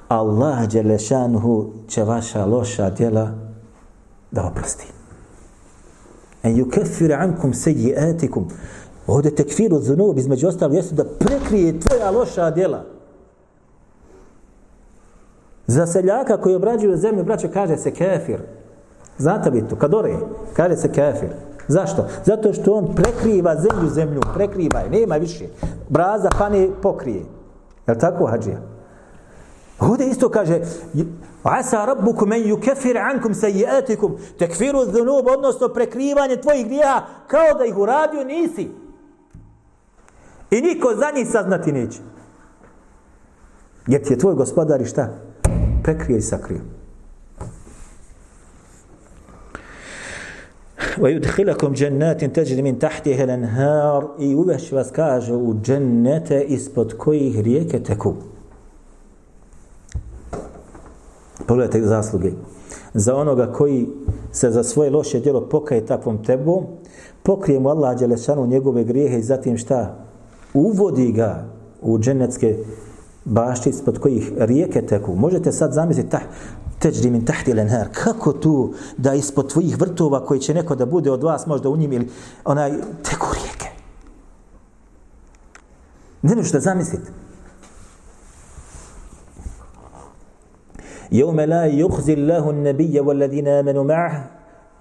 Allah 0.08 0.68
dželešanhu 0.68 1.66
će 1.88 2.04
vaša 2.04 2.46
loša 2.46 2.90
djela 2.90 3.45
da 4.36 4.44
oprosti. 4.44 4.88
En 6.44 6.56
yukefir 6.56 7.14
ankum 7.14 7.54
sejiatikum. 7.54 8.48
Ovdje 9.08 9.36
tekfir 9.36 9.74
od 9.74 9.84
zunub, 9.84 10.18
između 10.18 10.48
ostalo, 10.48 10.74
jeste 10.74 10.96
da 10.96 11.06
prekrije 11.20 11.80
tvoja 11.80 12.12
loša 12.12 12.52
djela. 12.52 12.84
Za 15.68 15.86
seljaka 15.88 16.38
koji 16.38 16.56
obrađuju 16.56 16.98
zemlju, 16.98 17.24
braćo, 17.24 17.48
kaže 17.54 17.78
se 17.78 17.92
kefir. 17.92 18.42
Znate 19.18 19.52
bi 19.52 19.68
to, 19.70 19.76
kad 19.76 19.94
ore, 19.94 20.14
kaže 20.54 20.76
se 20.76 20.92
kefir. 20.92 21.30
Zašto? 21.68 22.06
Zato 22.26 22.54
što 22.54 22.74
on 22.74 22.96
prekriva 22.96 23.56
zemlju 23.56 23.90
zemlju, 23.90 24.22
prekriva 24.34 24.80
je, 24.80 24.90
nema 24.90 25.16
više. 25.16 25.46
Braza 25.90 26.30
pane 26.38 26.70
pokrije. 26.82 27.24
Je 27.88 27.94
li 27.94 28.00
tako, 28.00 28.26
hađija? 28.26 28.58
Ovdje 29.80 30.08
isto 30.08 30.30
kaže, 30.30 30.62
Asa 31.46 31.86
rabbukum 31.86 32.34
en 32.34 32.44
yukefir 32.44 32.98
ankum 32.98 33.34
sejiatikum, 33.34 34.18
tekfiru 34.40 34.86
dhunub, 34.86 35.28
odnosno 35.28 35.70
prekrivanje 35.70 36.42
tvojih 36.42 36.66
grijeha, 36.66 37.02
kao 37.28 37.54
da 37.58 37.66
ih 37.66 37.78
uradio 37.78 38.24
nisi. 38.24 38.70
I 40.52 40.62
niko 40.62 40.96
za 40.96 41.12
njih 41.16 41.28
saznati 41.32 41.72
neće. 41.72 42.00
Jer 43.88 44.04
ti 44.04 44.14
je 44.14 44.18
tvoj 44.18 44.34
gospodar 44.36 44.82
i 44.82 44.86
šta? 44.86 45.10
Prekrije 45.84 46.18
i 46.18 46.22
sakrije. 46.22 46.62
ويدخلكم 50.98 51.74
جنات 51.74 52.24
تجري 52.24 52.62
من 52.62 52.80
تحتها 52.80 53.24
الانهار 53.24 54.16
i 54.20 54.36
uveš 54.36 54.72
vas 54.72 54.92
kaže 54.92 55.34
u 55.34 55.56
džennete 55.62 56.42
ispod 56.42 56.98
kojih 56.98 57.40
rijeke 57.40 57.84
teku. 57.84 58.14
Pogledajte 61.48 61.88
zasluge. 61.88 62.32
Za 62.94 63.16
onoga 63.16 63.52
koji 63.52 63.88
se 64.32 64.52
za 64.52 64.64
svoje 64.64 64.90
loše 64.90 65.20
djelo 65.20 65.50
pokaje 65.50 65.86
takvom 65.86 66.24
tebom, 66.24 66.66
pokrije 67.24 67.60
mu 67.60 67.70
Allah 67.70 68.00
Đelešanu 68.00 68.48
njegove 68.48 68.84
grijehe 68.84 69.20
i 69.20 69.24
zatim 69.24 69.58
šta? 69.58 69.96
Uvodi 70.54 71.12
ga 71.12 71.46
u 71.82 72.00
dženecke 72.00 72.58
bašti 73.26 73.70
ispod 73.70 74.00
kojih 74.00 74.32
rijeke 74.38 74.82
teku. 74.82 75.16
Možete 75.16 75.52
sad 75.52 75.74
zamisliti 75.74 76.10
tah, 76.10 76.22
teđri 76.80 77.10
min 77.10 77.26
tahti 77.26 77.54
lenher. 77.54 77.88
Kako 77.94 78.34
tu 78.34 78.74
da 78.98 79.14
ispod 79.14 79.50
tvojih 79.50 79.82
vrtova 79.82 80.26
koji 80.26 80.40
će 80.40 80.54
neko 80.54 80.76
da 80.76 80.86
bude 80.86 81.12
od 81.12 81.24
vas 81.24 81.48
možda 81.48 81.70
u 81.70 81.78
njim 81.78 81.94
ili 81.94 82.10
onaj 82.46 82.72
teku 83.04 83.28
rijeke. 83.34 83.70
Ne 86.22 86.36
možeš 86.36 86.52
da 86.52 86.60
zamisliti. 86.60 87.12
Jevme 91.12 91.46
la 91.46 91.68
yukhzi 91.68 92.14
Allahu 92.14 92.50
an-nabiyya 92.50 93.02
wal 93.04 93.18
ladina 93.18 93.60
amanu 93.60 93.84
ma'ah. 93.84 94.12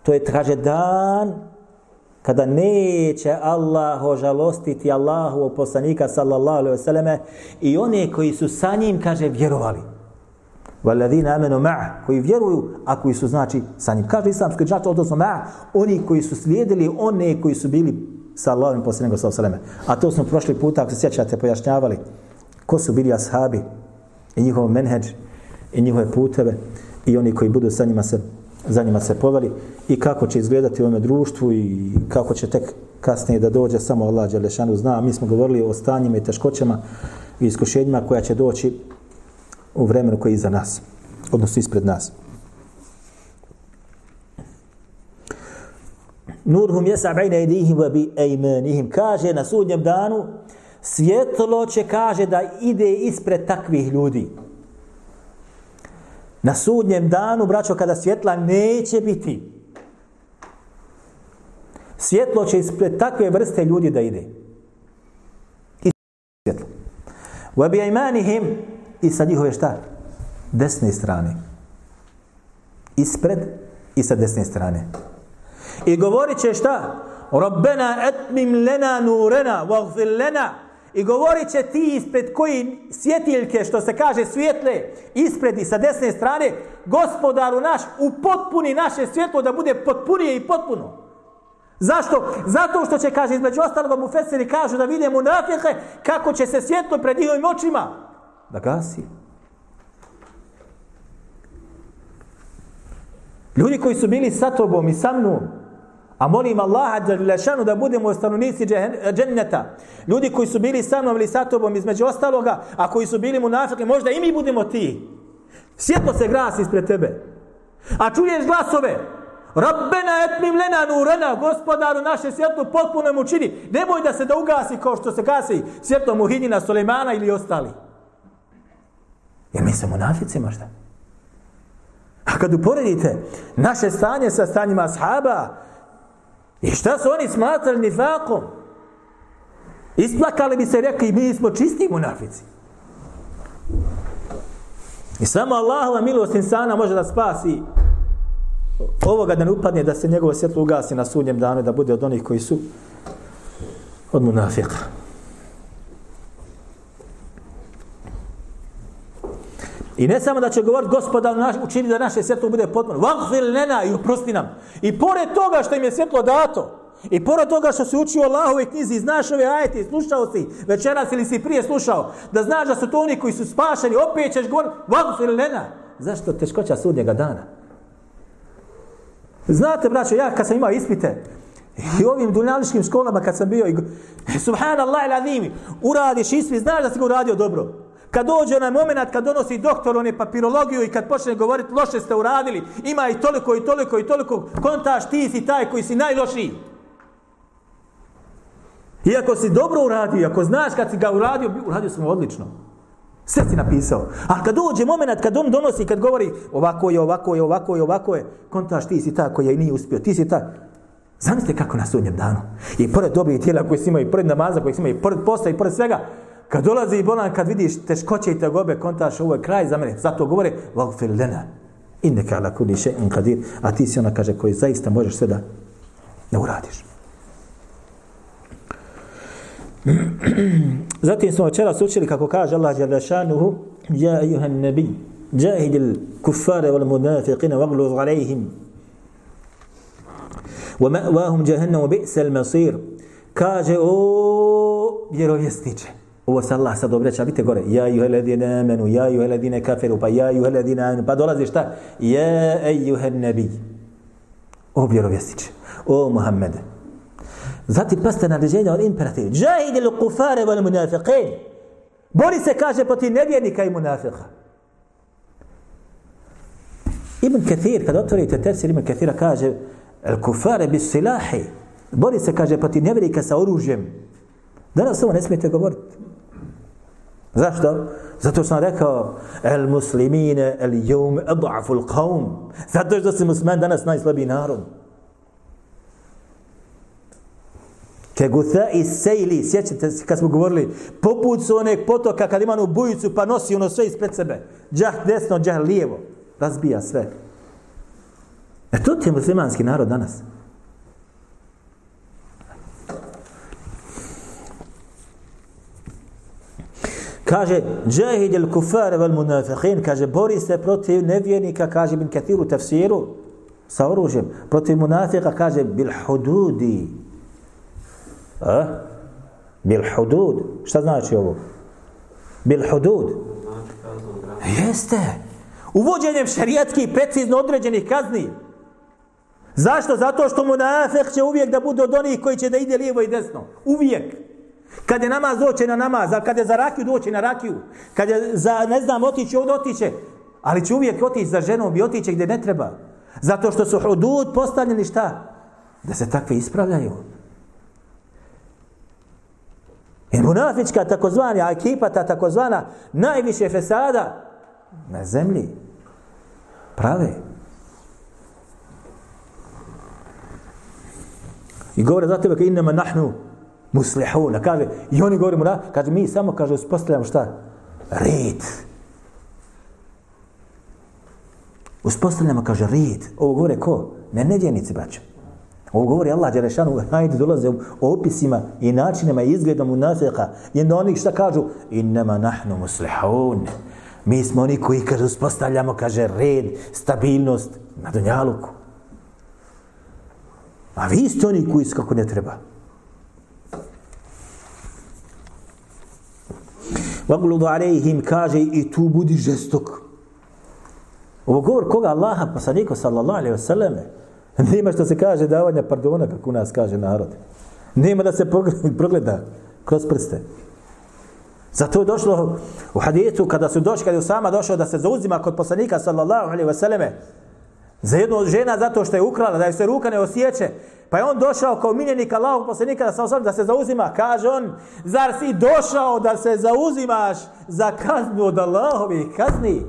To 0.02 0.12
je 0.12 0.24
traže 0.24 0.56
dan 0.56 1.34
kada 2.22 2.46
neće 2.46 3.36
Allah 3.42 4.04
ožalostiti 4.04 4.92
Allahu 4.92 5.54
poslanika 5.56 6.08
sallallahu 6.08 6.58
alejhi 6.58 6.76
ve 6.76 6.82
selleme 6.82 7.18
i 7.60 7.78
one 7.78 8.12
koji 8.12 8.32
su 8.32 8.48
sa 8.48 8.76
njim 8.76 9.00
kaže 9.00 9.28
vjerovali. 9.28 9.80
Walladina 10.84 11.34
amanu 11.34 11.60
ma'a, 11.60 12.04
koji 12.06 12.20
vjeruju, 12.20 12.68
a 12.84 13.00
koji 13.00 13.14
su 13.14 13.28
znači 13.28 13.62
sa 13.78 13.94
njim. 13.94 14.08
Kaže 14.08 14.30
islamski 14.30 14.64
džat, 14.64 14.86
odnosno 14.86 15.16
ma'a, 15.16 15.40
oni 15.74 16.00
koji 16.06 16.22
su 16.22 16.36
slijedili 16.36 16.90
one 16.98 17.40
koji 17.40 17.54
su 17.54 17.68
bili 17.68 18.08
sa 18.34 18.52
Allahom 18.52 18.82
poslanikom 18.82 19.18
sallallahu 19.18 19.64
A 19.86 19.96
to 19.96 20.10
smo 20.10 20.24
prošli 20.24 20.54
puta, 20.54 20.82
ako 20.82 20.90
se 20.90 21.00
sjećate, 21.00 21.36
pojašnjavali 21.36 21.98
ko 22.66 22.78
su 22.78 22.92
bili 22.92 23.12
ashabi 23.12 23.60
i 24.36 24.42
njihov 24.42 24.68
menheđ 24.68 25.06
i 25.74 25.82
njihove 25.82 26.12
puteve 26.12 26.56
i 27.06 27.16
oni 27.16 27.34
koji 27.34 27.50
budu 27.50 27.70
sa 27.70 27.84
njima 27.84 28.02
se, 28.02 28.20
za 28.68 28.82
njima 28.82 29.00
se 29.00 29.14
povali 29.14 29.50
i 29.88 30.00
kako 30.00 30.26
će 30.26 30.38
izgledati 30.38 30.82
u 30.82 30.86
ovome 30.86 31.00
društvu 31.00 31.52
i 31.52 31.92
kako 32.08 32.34
će 32.34 32.50
tek 32.50 32.62
kasnije 33.00 33.40
da 33.40 33.50
dođe 33.50 33.78
samo 33.78 34.04
Allah 34.04 34.30
Đelešanu 34.30 34.76
zna. 34.76 35.00
Mi 35.00 35.12
smo 35.12 35.26
govorili 35.26 35.62
o 35.62 35.74
stanjima 35.74 36.16
i 36.16 36.24
teškoćama 36.24 36.82
i 37.40 37.46
iskušenjima 37.46 38.00
koja 38.08 38.20
će 38.20 38.34
doći 38.34 38.80
u 39.74 39.86
vremenu 39.86 40.18
koji 40.18 40.32
je 40.32 40.34
iza 40.34 40.50
nas, 40.50 40.80
odnosno 41.32 41.60
ispred 41.60 41.86
nas. 41.86 42.12
Nurhum 46.44 46.86
jesa 46.86 47.14
bejne 47.14 47.42
edihim 47.42 47.76
wa 47.76 47.90
bi 47.92 48.10
ejmanihim. 48.16 48.90
Kaže 48.90 49.32
na 49.32 49.44
sudnjem 49.44 49.82
danu, 49.82 50.24
svjetlo 50.82 51.66
će 51.66 51.84
kaže 51.84 52.26
da 52.26 52.42
ide 52.60 52.92
ispred 52.92 53.46
takvih 53.46 53.92
ljudi. 53.92 54.28
Na 56.44 56.54
sudnjem 56.54 57.08
danu, 57.08 57.46
braćo, 57.46 57.74
kada 57.74 57.94
svjetla 57.94 58.36
neće 58.36 59.00
biti, 59.00 59.52
svjetlo 61.96 62.44
će 62.44 62.58
ispred 62.58 62.98
takve 62.98 63.30
vrste 63.30 63.64
ljudi 63.64 63.90
da 63.90 64.00
ide. 64.00 64.24
I 65.82 65.90
svjetlo. 66.46 66.66
Wa 67.56 67.88
imanihim 67.88 68.42
i 69.02 69.10
sa 69.10 69.24
njihove 69.24 69.52
šta? 69.52 69.76
Desne 70.52 70.92
strane. 70.92 71.36
Ispred 72.96 73.38
i 73.96 74.02
sa 74.02 74.14
desne 74.14 74.44
strane. 74.44 74.86
I 75.86 75.96
govorit 75.96 76.38
će 76.38 76.54
šta? 76.54 77.04
Rabbena 77.32 77.96
etmim 78.08 78.54
lena 78.54 79.00
nurena, 79.00 79.62
vagfir 79.62 80.08
lena. 80.08 80.63
I 80.94 81.04
govorit 81.04 81.50
će 81.50 81.62
ti 81.62 81.96
ispred 81.96 82.32
koji 82.32 82.78
svjetiljke, 82.90 83.64
što 83.64 83.80
se 83.80 83.96
kaže 83.96 84.24
svjetle, 84.24 84.82
ispred 85.14 85.58
i 85.58 85.64
sa 85.64 85.78
desne 85.78 86.12
strane, 86.12 86.52
gospodaru 86.86 87.60
naš, 87.60 87.82
u 87.98 88.10
potpuni 88.22 88.74
naše 88.74 89.06
svjetlo 89.06 89.42
da 89.42 89.52
bude 89.52 89.74
potpunije 89.74 90.36
i 90.36 90.46
potpuno. 90.46 91.04
Zašto? 91.80 92.34
Zato 92.46 92.84
što 92.84 92.98
će, 92.98 93.10
kaže, 93.10 93.34
između 93.34 93.60
ostalog 93.60 94.00
mu 94.00 94.08
feseri 94.08 94.48
kažu 94.48 94.76
da 94.76 94.84
vidimo 94.84 95.22
nafjehe 95.22 95.74
kako 96.02 96.32
će 96.32 96.46
se 96.46 96.60
svjetlo 96.60 96.98
pred 96.98 97.18
njihovim 97.18 97.44
očima 97.44 98.10
da 98.50 98.58
gasi. 98.58 99.02
Ljudi 103.56 103.78
koji 103.78 103.94
su 103.94 104.08
bili 104.08 104.30
sa 104.30 104.50
tobom 104.50 104.88
i 104.88 104.94
sa 104.94 105.12
mnom, 105.12 105.38
a 106.18 106.28
molim 106.28 106.60
Allaha 106.60 107.00
da 107.00 107.64
da 107.64 107.76
budemo 107.76 108.14
stanovnici 108.14 108.66
dženneta. 109.12 109.76
Ljudi 110.06 110.30
koji 110.30 110.46
su 110.46 110.58
bili 110.58 110.82
sa 110.82 111.02
mnom 111.02 111.16
ili 111.16 111.26
sa 111.26 111.44
tobom 111.44 111.76
između 111.76 112.04
ostaloga, 112.04 112.62
a 112.76 112.90
koji 112.90 113.06
su 113.06 113.18
bili 113.18 113.40
munafike, 113.40 113.84
možda 113.84 114.10
i 114.10 114.20
mi 114.20 114.32
budemo 114.32 114.64
ti. 114.64 115.08
Svjetlo 115.76 116.14
se 116.14 116.28
grasi 116.28 116.62
ispred 116.62 116.86
tebe. 116.86 117.22
A 117.98 118.14
čuješ 118.14 118.46
glasove, 118.46 118.98
Rabbena 119.54 120.12
etmim 120.24 120.56
lena 120.56 120.86
nurena, 120.88 121.34
gospodaru 121.34 122.02
naše 122.02 122.32
svjetlo 122.32 122.64
potpuno 122.64 123.12
mu 123.12 123.24
čini. 123.24 123.68
Nemoj 123.70 124.02
da 124.02 124.12
se 124.12 124.24
da 124.24 124.36
ugasi 124.36 124.76
kao 124.82 124.96
što 124.96 125.12
se 125.12 125.22
gasi 125.22 125.62
svjetlo 125.82 126.14
Muhidina, 126.14 126.60
Sulejmana 126.60 127.14
ili 127.14 127.30
ostali. 127.30 127.70
Jer 129.52 129.64
mi 129.64 129.72
smo 129.72 129.88
munafici 129.88 130.40
možda. 130.40 130.68
A 132.24 132.38
kad 132.38 132.54
uporedite 132.54 133.16
naše 133.56 133.90
stanje 133.90 134.30
sa 134.30 134.46
stanjima 134.46 134.82
ashaba, 134.82 135.56
i 136.64 136.70
šta 136.70 136.98
su 136.98 137.08
oni 137.18 137.28
smatrali 137.28 137.78
nifakom? 137.78 138.40
Isplakali 139.96 140.56
bi 140.56 140.66
se 140.66 140.80
rekli, 140.80 141.12
mi 141.12 141.34
smo 141.34 141.50
čisti 141.50 141.88
munafici. 141.90 142.42
I 145.20 145.26
samo 145.26 145.54
Allahova 145.54 146.00
milost 146.00 146.34
insana 146.34 146.76
može 146.76 146.94
da 146.94 147.04
spasi 147.04 147.62
ovoga 149.06 149.34
da 149.34 149.44
ne 149.44 149.50
upadne, 149.50 149.82
da 149.82 149.94
se 149.94 150.08
njegovo 150.08 150.34
svjetlo 150.34 150.62
ugasi 150.62 150.94
na 150.94 151.04
sudnjem 151.04 151.38
danu, 151.38 151.62
da 151.62 151.72
bude 151.72 151.92
od 151.92 152.02
onih 152.02 152.22
koji 152.22 152.40
su 152.40 152.58
od 154.12 154.22
munafika. 154.22 154.76
I 159.96 160.08
ne 160.08 160.20
samo 160.20 160.40
da 160.40 160.50
će 160.50 160.62
govoriti 160.62 160.90
gospoda 160.90 161.34
naš, 161.34 161.56
učini 161.64 161.88
da 161.88 161.98
naše 161.98 162.22
svjetlo 162.22 162.48
bude 162.48 162.66
potpuno. 162.66 162.98
Vagfir 162.98 163.44
lena 163.44 163.84
i 163.84 163.94
oprosti 163.94 164.32
nam. 164.32 164.56
I 164.82 164.98
pored 164.98 165.28
toga 165.34 165.62
što 165.62 165.74
im 165.74 165.84
je 165.84 165.92
svjetlo 165.92 166.22
dato, 166.22 166.80
i 167.10 167.24
pored 167.24 167.48
toga 167.48 167.72
što 167.72 167.84
se 167.84 167.96
učio 167.96 168.22
Allahove 168.22 168.64
knjizi, 168.64 169.00
znaš 169.00 169.30
ove 169.32 169.44
ajete, 169.44 169.84
slušao 169.84 170.32
si 170.32 170.46
večeras 170.66 171.12
ili 171.12 171.24
si 171.24 171.42
prije 171.42 171.62
slušao, 171.62 172.12
da 172.32 172.42
znaš 172.42 172.68
da 172.68 172.74
su 172.74 172.90
to 172.90 173.00
oni 173.00 173.18
koji 173.18 173.32
su 173.32 173.44
spašeni, 173.44 173.96
opet 174.10 174.32
ćeš 174.32 174.48
govoriti, 174.48 174.74
vagfir 174.86 175.30
lena. 175.30 175.64
Zašto 175.98 176.32
teškoća 176.32 176.76
sudnjega 176.76 177.14
dana? 177.14 177.42
Znate, 179.48 179.88
braćo, 179.88 180.14
ja 180.14 180.34
kad 180.34 180.46
sam 180.46 180.56
imao 180.56 180.70
ispite, 180.70 181.24
i 182.00 182.04
ovim 182.04 182.32
dunjališkim 182.32 182.82
školama 182.82 183.20
kad 183.20 183.36
sam 183.36 183.48
bio, 183.48 183.66
i, 183.66 184.38
subhanallah 184.38 185.02
il 185.26 185.50
uradiš 185.82 186.32
ispit, 186.32 186.62
znaš 186.62 186.82
da 186.82 186.90
si 186.90 186.98
ga 186.98 187.04
uradio 187.04 187.34
dobro. 187.34 187.83
Kad 188.14 188.26
dođe 188.26 188.56
onaj 188.56 188.70
moment 188.70 189.10
kad 189.12 189.24
donosi 189.24 189.58
doktor 189.58 189.96
one 189.96 190.18
papirologiju 190.18 190.82
i 190.82 190.88
kad 190.88 191.08
počne 191.08 191.34
govoriti 191.34 191.72
loše 191.72 192.00
ste 192.00 192.14
uradili, 192.14 192.62
ima 192.84 193.08
i 193.08 193.20
toliko 193.20 193.56
i 193.56 193.64
toliko 193.64 193.98
i 193.98 194.06
toliko, 194.06 194.48
kontaš 194.62 195.10
ti 195.10 195.28
si 195.28 195.46
taj 195.46 195.70
koji 195.70 195.82
si 195.82 195.96
najlošiji. 195.96 196.54
Iako 199.04 199.36
si 199.36 199.50
dobro 199.50 199.84
uradio, 199.84 200.28
ako 200.28 200.44
znaš 200.44 200.72
kad 200.76 200.90
si 200.90 200.96
ga 200.96 201.12
uradio, 201.12 201.50
uradio 201.66 201.90
sam 201.90 202.06
odlično. 202.06 202.44
Sve 203.24 203.42
si 203.50 203.56
napisao. 203.56 204.06
A 204.28 204.42
kad 204.44 204.54
dođe 204.54 204.84
moment, 204.84 205.20
kad 205.20 205.36
on 205.36 205.50
donosi, 205.50 205.84
kad 205.84 206.00
govori 206.00 206.32
ovako 206.52 206.90
je, 206.90 207.00
ovako 207.00 207.34
je, 207.34 207.42
ovako 207.42 207.76
je, 207.76 207.82
ovako 207.82 208.16
je, 208.16 208.24
kontaš 208.50 208.88
ti 208.88 209.00
si 209.00 209.14
ta 209.14 209.34
koja 209.34 209.50
je 209.50 209.56
nije 209.56 209.72
uspio, 209.72 209.98
ti 209.98 210.14
si 210.14 210.28
ta. 210.28 210.52
Zamislite 211.20 211.56
kako 211.56 211.76
na 211.76 211.86
sudnjem 211.86 212.16
danu. 212.16 212.40
I 212.78 212.92
pored 212.92 213.12
dobrih 213.12 213.40
tijela 213.40 213.68
koje 213.68 213.78
si 213.78 213.88
imao, 213.88 214.00
i 214.00 214.10
pored 214.10 214.26
namaza 214.26 214.60
koje 214.60 214.74
si 214.74 214.80
imao, 214.80 214.90
i 214.90 215.02
pored 215.02 215.18
posta, 215.26 215.50
i 215.50 215.56
pored 215.56 215.74
svega, 215.74 216.00
kad 216.54 216.64
dolazi 216.64 217.02
bolan, 217.02 217.32
kad 217.32 217.48
vidiš 217.48 217.86
teškoće 217.86 218.30
i 218.30 218.38
tegobe, 218.38 218.78
kontaš 218.80 219.20
ovo 219.20 219.34
je 219.34 219.42
kraj 219.42 219.66
za 219.68 219.76
mene. 219.76 219.98
Zato 219.98 220.26
govore, 220.26 220.52
vagfir 220.74 221.10
lena, 221.10 221.42
inneka 222.02 222.36
ala 222.36 222.52
kudi 222.54 222.76
še 222.78 222.92
in 223.02 223.08
kadir, 223.10 223.40
a 223.62 223.72
ti 223.74 223.86
si 223.86 223.98
ona 223.98 224.12
kaže 224.14 224.36
koji 224.38 224.54
zaista 224.54 224.90
možeš 224.90 225.16
sve 225.16 225.26
da 225.26 225.40
ne 226.30 226.38
uradiš. 226.38 226.84
Zatim 231.08 231.32
smo 231.32 231.44
večera 231.44 231.74
sučili 231.74 232.06
kako 232.06 232.28
kaže 232.28 232.54
Allah 232.54 232.78
jalla 232.78 233.00
šanuhu 233.00 233.54
Ja 233.88 234.22
ejuhan 234.22 234.60
nebi 234.60 234.86
Jahidil 235.32 235.94
kuffare 236.22 236.70
wal 236.70 236.86
munafiqina 236.86 237.56
vagluz 237.56 237.92
alaihim 237.92 238.46
Wa 240.78 240.88
ma'wahum 240.90 241.44
jahannam 241.50 241.82
Wa 241.82 241.88
bi'sa 241.88 242.20
al 242.20 242.30
masir 242.30 242.78
Kaže 243.34 243.76
o 243.80 245.08
vjerovjesniče 245.12 246.03
Ovo 246.26 246.42
se 246.42 246.54
Allah 246.54 246.78
sad 246.78 246.94
obreća, 246.94 247.22
vidite 247.22 247.42
gore 247.42 247.62
Ja 247.66 247.88
ejuha 247.88 248.08
ladina 248.08 248.60
amanu, 248.60 248.86
ja 248.86 249.08
ejuha 249.08 249.26
ladina 249.26 249.60
kafiru 249.60 249.98
Pa 249.98 250.08
ja 250.08 250.30
ejuha 250.30 250.50
ladina 250.50 250.82
amanu, 250.82 251.06
pa 251.06 251.14
dolazi 251.14 251.46
šta 251.46 251.74
Ja 252.00 252.68
ejuhan 252.68 253.20
nabi 253.20 253.50
O 254.74 254.86
vjerovjesniče 254.86 255.50
O 255.86 256.08
Muhammede 256.10 256.74
Zatim 257.66 258.02
paste 258.02 258.28
naređenja 258.28 258.72
od 258.72 258.80
imperativ. 258.80 259.30
Džahid 259.30 259.76
ili 259.76 259.98
kufare 259.98 260.44
vali 260.44 260.62
munafiqin. 260.62 261.32
Bori 262.12 262.38
se, 262.38 262.54
kaže, 262.54 262.84
poti 262.84 263.10
nevjernika 263.10 263.64
i 263.64 263.70
munafika. 263.70 264.24
Ibn 267.22 267.44
Kathir, 267.48 267.86
kad 267.86 267.96
otvorite 267.96 268.42
tefsir 268.42 268.70
Ibn 268.70 268.84
Kathira, 268.84 269.12
kaže, 269.12 269.52
el 270.02 270.20
kufare 270.20 270.68
bis 270.68 270.90
silahi. 270.90 271.44
Bori 271.92 272.20
se, 272.20 272.34
kaže, 272.34 272.60
poti 272.60 272.80
nevjernika 272.80 273.22
sa 273.22 273.36
oružjem. 273.36 273.86
Danas 274.74 275.02
ovo 275.02 275.12
ne 275.12 275.22
smijete 275.22 275.48
govoriti. 275.48 275.93
Zašto? 277.34 277.86
Zato 278.20 278.44
sam 278.44 278.58
rekao, 278.58 279.14
el 279.42 279.68
muslimine, 279.68 280.56
el 280.60 280.70
jom 280.84 281.18
edafu 281.18 281.74
l. 281.74 281.80
Zato 282.72 283.00
što 283.00 283.12
se 283.12 283.24
musliman 283.24 283.60
danas 283.60 283.84
najslabiji 283.84 284.26
narod. 284.26 284.60
Ke 288.14 288.28
gutha 288.28 288.68
i 288.72 288.84
sejli, 288.84 289.44
sjećate 289.44 289.90
se 289.90 290.06
kad 290.06 290.18
smo 290.18 290.28
govorili, 290.28 290.74
poput 291.02 291.42
su 291.42 291.56
onek 291.56 291.86
potoka 291.86 292.28
kad 292.28 292.42
ima 292.42 292.52
onu 292.52 292.66
bujicu 292.66 293.14
pa 293.14 293.26
nosi 293.26 293.54
ono 293.54 293.68
sve 293.68 293.86
ispred 293.86 294.14
sebe. 294.14 294.46
Džah 294.72 294.94
desno, 295.06 295.38
džah 295.38 295.60
lijevo. 295.60 295.98
Razbija 296.38 296.80
sve. 296.80 297.12
E 298.72 298.82
to 298.82 298.94
ti 298.94 299.08
je 299.08 299.12
muslimanski 299.12 299.64
narod 299.64 299.88
danas. 299.88 300.22
Kaže, 307.24 307.62
džahid 307.88 308.34
il 308.34 308.50
kufare 308.50 308.98
vel 308.98 309.12
munafiqin, 309.12 309.82
kaže, 309.82 310.06
bori 310.06 310.40
se 310.40 310.58
protiv 310.58 311.06
nevjernika, 311.06 311.70
kaže, 311.70 311.96
bin 311.96 312.08
kathiru 312.08 312.44
tafsiru, 312.44 313.06
sa 313.68 313.88
oružjem, 313.88 314.28
protiv 314.50 314.76
munafika, 314.78 315.32
kaže, 315.34 315.64
bil 315.64 315.90
hududi, 316.06 316.88
A? 318.40 318.66
Bil 319.62 319.82
hudud. 319.96 320.42
Šta 320.64 320.80
znači 320.80 321.16
ovo? 321.16 321.36
Bil 322.44 322.70
hudud. 322.70 323.10
Jeste. 324.58 325.00
Uvođenjem 325.74 326.26
šarijatskih 326.26 326.88
precizno 326.94 327.36
određenih 327.36 327.88
kazni. 327.88 328.30
Zašto? 329.56 329.96
Zato 329.96 330.28
što 330.28 330.44
munafik 330.44 331.12
će 331.14 331.22
uvijek 331.22 331.50
da 331.50 331.60
bude 331.60 331.82
od 331.82 331.94
onih 331.94 332.20
koji 332.20 332.36
će 332.36 332.50
da 332.50 332.58
ide 332.58 332.78
lijevo 332.78 333.00
i 333.00 333.08
desno. 333.08 333.44
Uvijek. 333.64 334.14
Kad 334.86 335.02
je 335.02 335.08
namaz 335.08 335.38
doće 335.38 335.66
na 335.66 335.76
namaz, 335.76 336.12
a 336.12 336.20
kad 336.20 336.38
je 336.38 336.44
za 336.44 336.56
rakiju 336.56 336.84
doće 336.84 337.10
na 337.10 337.20
rakiju. 337.20 337.54
Kad 337.94 338.08
je 338.08 338.36
za, 338.36 338.66
ne 338.68 338.80
znam, 338.80 339.04
otiće 339.04 339.38
ovdje 339.38 339.54
otiće. 339.54 339.92
Ali 340.42 340.64
će 340.64 340.74
uvijek 340.74 341.02
otići 341.02 341.26
za 341.26 341.40
ženom 341.40 341.76
i 341.76 341.82
otiće 341.82 342.12
gdje 342.12 342.26
ne 342.26 342.40
treba. 342.40 342.70
Zato 343.20 343.52
što 343.52 343.64
su 343.64 343.80
hudud 343.80 344.34
postavljeni 344.34 344.84
šta? 344.84 345.34
Da 345.82 345.94
se 345.94 346.10
takve 346.10 346.36
ispravljaju. 346.36 346.92
I 350.12 350.20
munafička 350.22 350.84
takozvani, 350.84 351.42
a 351.42 351.50
ekipa 351.50 351.88
ta 351.88 352.06
takozvana 352.06 352.66
najviše 352.92 353.48
fesada 353.48 354.24
na 354.90 355.04
zemlji 355.04 355.48
prave. 356.76 357.14
I 361.76 361.82
govore 361.82 362.06
za 362.06 362.20
tebe, 362.20 362.36
ka 362.36 362.44
innama 362.44 362.72
nahnu 362.72 363.12
muslihuna. 363.74 364.40
Kaže, 364.42 364.68
i 364.90 365.02
oni 365.02 365.18
govorimo, 365.18 365.44
mu, 365.44 365.50
kaže, 365.72 365.90
mi 365.90 366.08
samo, 366.08 366.32
kaže, 366.32 366.54
uspostavljamo 366.54 367.04
šta? 367.04 367.26
Red. 367.90 368.42
Uspostavljamo, 371.82 372.44
kaže, 372.44 372.66
red. 372.66 373.02
Ovo 373.18 373.34
govore 373.34 373.58
ko? 373.60 373.90
Ne 374.12 374.24
nedjenici, 374.24 374.72
braćo. 374.72 375.00
Ovo 375.72 375.86
govori 375.86 376.10
Allah 376.10 376.32
Đerešanu, 376.32 376.82
hajde 376.90 377.18
dolaze 377.18 377.48
u 377.48 377.58
opisima 377.80 378.40
i 378.60 378.72
načinima 378.72 379.22
i 379.22 379.32
izgledom 379.32 379.70
u 379.70 379.76
I 380.54 380.60
onda 380.60 380.76
oni 380.76 380.96
šta 380.96 381.12
kažu, 381.12 381.44
innama 381.70 382.18
nahnu 382.18 382.58
muslihun. 382.58 383.46
Mi 384.04 384.24
smo 384.24 384.42
oni 384.42 384.56
koji, 384.56 384.80
kaže, 384.80 385.04
uspostavljamo, 385.04 385.74
kaže, 385.74 386.06
red, 386.06 386.44
stabilnost 386.72 387.50
na 387.82 387.90
Dunjaluku. 387.90 388.48
A 390.74 390.86
vi 390.86 391.08
ste 391.08 391.26
oni 391.26 391.46
koji 391.52 391.64
kako 391.64 391.94
ne 391.94 392.06
treba. 392.06 392.53
Vagludu 397.08 397.46
alejhim 397.46 398.02
kaže 398.04 398.40
i 398.40 398.70
tu 398.70 398.88
budi 398.88 399.14
žestok. 399.14 399.80
Ovo 401.26 401.40
govor 401.40 401.68
koga 401.68 401.88
Allaha, 401.88 402.26
poslaniku 402.34 402.74
sallallahu 402.74 403.18
alaihi 403.18 403.32
ve 403.32 403.38
selleme. 403.38 403.82
Nema 404.52 404.72
što 404.72 404.84
se 404.84 404.98
kaže 404.98 405.28
davanja 405.28 405.62
pardona, 405.62 406.06
kako 406.06 406.30
u 406.30 406.32
nas 406.32 406.52
kaže 406.52 406.78
narod. 406.78 407.08
Nema 407.74 408.02
da 408.02 408.12
se 408.12 408.26
progleda 408.78 409.20
kroz 409.64 409.86
prste. 409.88 410.20
Zato 411.52 411.80
je 411.80 411.84
došlo 411.84 412.38
u 412.74 412.78
hadijetu, 412.78 413.26
kada 413.26 413.48
su 413.48 413.60
došli, 413.60 413.84
kada 413.84 413.96
je 413.96 414.02
sama 414.02 414.30
došao 414.30 414.56
da 414.56 414.66
se 414.66 414.78
zauzima 414.78 415.22
kod 415.22 415.36
poslanika, 415.36 415.78
sallallahu 415.78 416.30
alaihi 416.30 416.50
vseleme, 416.50 416.98
za 417.83 417.97
jednu 417.97 418.15
od 418.17 418.27
žena 418.27 418.57
zato 418.57 418.85
što 418.85 418.95
je 418.95 419.01
ukrala, 419.01 419.37
da 419.37 419.45
je 419.45 419.53
se 419.53 419.65
ruka 419.65 419.89
ne 419.89 419.99
osjeće, 419.99 420.49
pa 420.89 420.97
je 420.97 421.03
on 421.03 421.19
došao 421.19 421.55
kao 421.55 421.73
miljenik 421.73 422.13
Allahog 422.13 422.45
poslanika 422.45 422.85
da 422.85 423.07
se, 423.07 423.19
da 423.19 423.33
se 423.33 423.43
zauzima, 423.43 423.93
kaže 423.95 424.29
on, 424.29 424.51
zar 424.85 425.13
si 425.19 425.33
došao 425.33 425.99
da 425.99 426.17
se 426.17 426.37
zauzimaš 426.37 427.17
za 427.47 427.71
kaznu 427.71 428.23
od 428.23 428.39
Allahovih 428.39 429.07
kazni? 429.17 429.65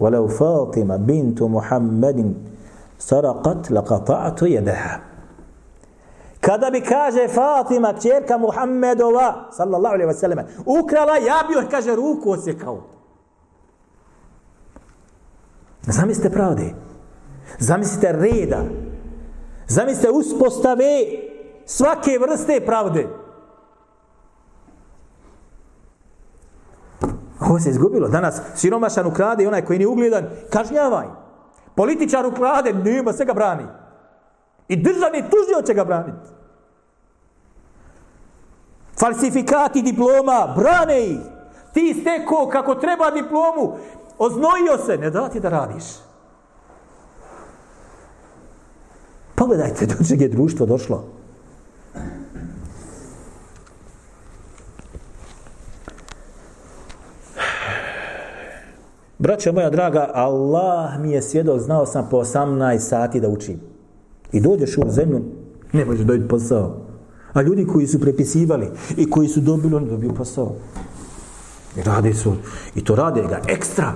ولو 0.00 0.28
فاطمة 0.28 0.96
بنت 0.96 1.42
محمد 1.42 2.34
سرقت 2.98 3.70
لقطعت 3.70 4.42
يدها 4.42 5.00
Kada 6.40 6.70
bi 6.70 6.80
kaže 6.80 7.28
Fatima, 7.28 7.92
kćerka 7.92 8.38
Muhammedova, 8.38 9.34
sallallahu 9.52 9.94
alaihi 9.94 10.10
wa 10.10 10.14
sallam, 10.14 10.38
ukrala, 10.66 11.16
ja 11.16 11.42
bi 11.48 11.54
joj, 11.54 11.68
kaže, 11.70 11.96
ruku 11.96 12.30
osjekao. 12.30 12.91
Zamislite 15.87 16.29
pravde. 16.29 16.73
Zamislite 17.59 18.11
reda. 18.11 18.63
Zamislite 19.67 20.11
uspostave 20.11 21.05
svake 21.65 22.19
vrste 22.21 22.61
pravde. 22.65 23.07
Ovo 27.39 27.59
se 27.59 27.69
izgubilo. 27.69 28.07
Danas 28.07 28.41
siromašan 28.55 29.07
ukrade 29.07 29.43
i 29.43 29.47
onaj 29.47 29.65
koji 29.65 29.79
nije 29.79 29.87
ugledan, 29.87 30.25
kažnjavaj. 30.49 31.07
Političar 31.75 32.25
ukrade, 32.25 32.73
nema 32.73 33.13
se 33.13 33.25
ga 33.25 33.33
brani. 33.33 33.63
I 34.67 34.75
državni 34.75 35.21
tužio 35.21 35.61
će 35.65 35.73
ga 35.73 35.83
braniti. 35.83 36.29
Falsifikati 38.99 39.81
diploma, 39.81 40.53
brane 40.57 41.05
ih. 41.05 41.19
Ti 41.73 41.95
steko 42.01 42.49
kako 42.51 42.75
treba 42.75 43.11
diplomu, 43.11 43.77
oznojio 44.17 44.77
se, 44.85 44.97
ne 44.97 45.09
da 45.09 45.29
ti 45.29 45.39
da 45.39 45.49
radiš. 45.49 45.83
Pogledajte 49.35 49.85
do 49.85 49.95
čeg 50.07 50.21
je 50.21 50.29
društvo 50.29 50.65
došlo. 50.65 51.03
Braćo 59.17 59.51
moja 59.51 59.69
draga, 59.69 60.11
Allah 60.13 60.99
mi 60.99 61.11
je 61.11 61.21
svjedok, 61.21 61.59
znao 61.59 61.85
sam 61.85 62.07
po 62.11 62.17
18 62.17 62.79
sati 62.79 63.19
da 63.19 63.29
učim. 63.29 63.59
I 64.31 64.41
dođeš 64.41 64.77
u 64.77 64.89
zemlju, 64.89 65.21
Ne 65.73 65.85
možeš 65.85 66.05
dobiti 66.05 66.27
posao. 66.27 66.77
A 67.33 67.41
ljudi 67.41 67.65
koji 67.65 67.87
su 67.87 67.99
prepisivali 67.99 68.67
i 68.97 69.09
koji 69.09 69.27
su 69.27 69.39
dobili, 69.39 69.75
oni 69.75 69.89
dobiju 69.89 70.13
posao. 70.13 70.55
I 71.77 71.83
radi 71.83 72.13
su, 72.13 72.35
i 72.75 72.83
to 72.83 72.95
rade 72.95 73.21
ga 73.21 73.39
ekstra. 73.47 73.93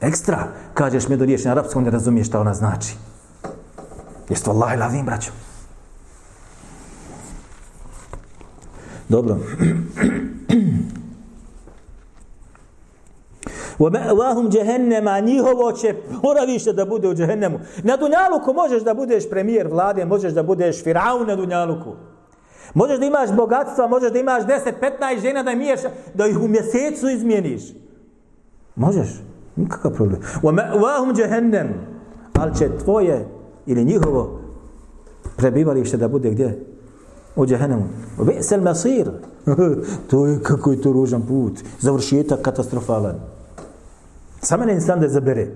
Ekstra. 0.00 0.48
Kažeš 0.74 1.08
mi 1.08 1.16
do 1.16 1.24
riječi 1.24 1.44
na 1.44 1.50
arapskom, 1.50 1.84
ne 1.84 1.90
razumiješ 1.90 2.28
šta 2.28 2.40
ona 2.40 2.54
znači. 2.54 2.94
Jeste 4.28 4.50
Allah 4.50 4.74
i 4.74 4.76
lavim, 4.76 5.06
braćo. 5.06 5.30
Dobro. 9.08 9.36
Wa 13.78 13.90
ma'wahum 13.90 14.56
jahannama 14.56 15.20
njihovo 15.20 15.72
će 15.72 15.94
boravište 16.22 16.72
da 16.72 16.84
bude 16.84 17.08
u 17.08 17.14
džehennemu. 17.14 17.58
Na 17.82 17.96
dunjaluku 17.96 18.52
možeš 18.52 18.82
da 18.82 18.94
budeš 18.94 19.30
premijer 19.30 19.68
vlade, 19.68 20.04
možeš 20.04 20.32
da 20.32 20.42
budeš 20.42 20.82
firaun 20.82 21.26
na 21.26 21.36
dunjaluku. 21.36 21.94
Možeš 22.74 22.98
da 22.98 23.06
imaš 23.06 23.32
bogatstva, 23.36 23.88
možeš 23.88 24.12
da 24.12 24.18
imaš 24.18 24.42
10, 24.42 24.72
15 25.00 25.20
žena 25.22 25.42
da 25.42 25.54
miješ, 25.54 25.80
da 26.14 26.26
ih 26.26 26.38
u 26.38 26.48
mjesecu 26.48 27.08
izmijeniš. 27.08 27.62
Možeš. 28.76 29.08
Nikakav 29.56 29.92
problem. 29.92 30.20
Wa 30.42 30.52
ma'wahum 30.52 31.20
jahannam. 31.20 31.68
Al 32.34 32.54
će 32.58 32.78
tvoje 32.84 33.26
ili 33.66 33.84
njihovo 33.84 34.40
prebivalište 35.36 35.96
da 35.96 36.08
bude 36.08 36.30
gdje? 36.30 36.64
U 37.36 37.46
džehennemu. 37.46 37.84
Bi'sal 38.18 38.62
masir. 38.62 39.10
to 40.10 40.26
je 40.26 40.42
kako 40.42 40.70
je 40.70 40.82
to 40.82 40.92
ružan 40.92 41.22
put. 41.22 41.52
Završetak 41.80 42.42
katastrofalan. 42.42 43.20
Samo 44.40 44.64
ne 44.64 44.74
insan 44.74 45.00
da 45.00 45.08
zabere. 45.08 45.48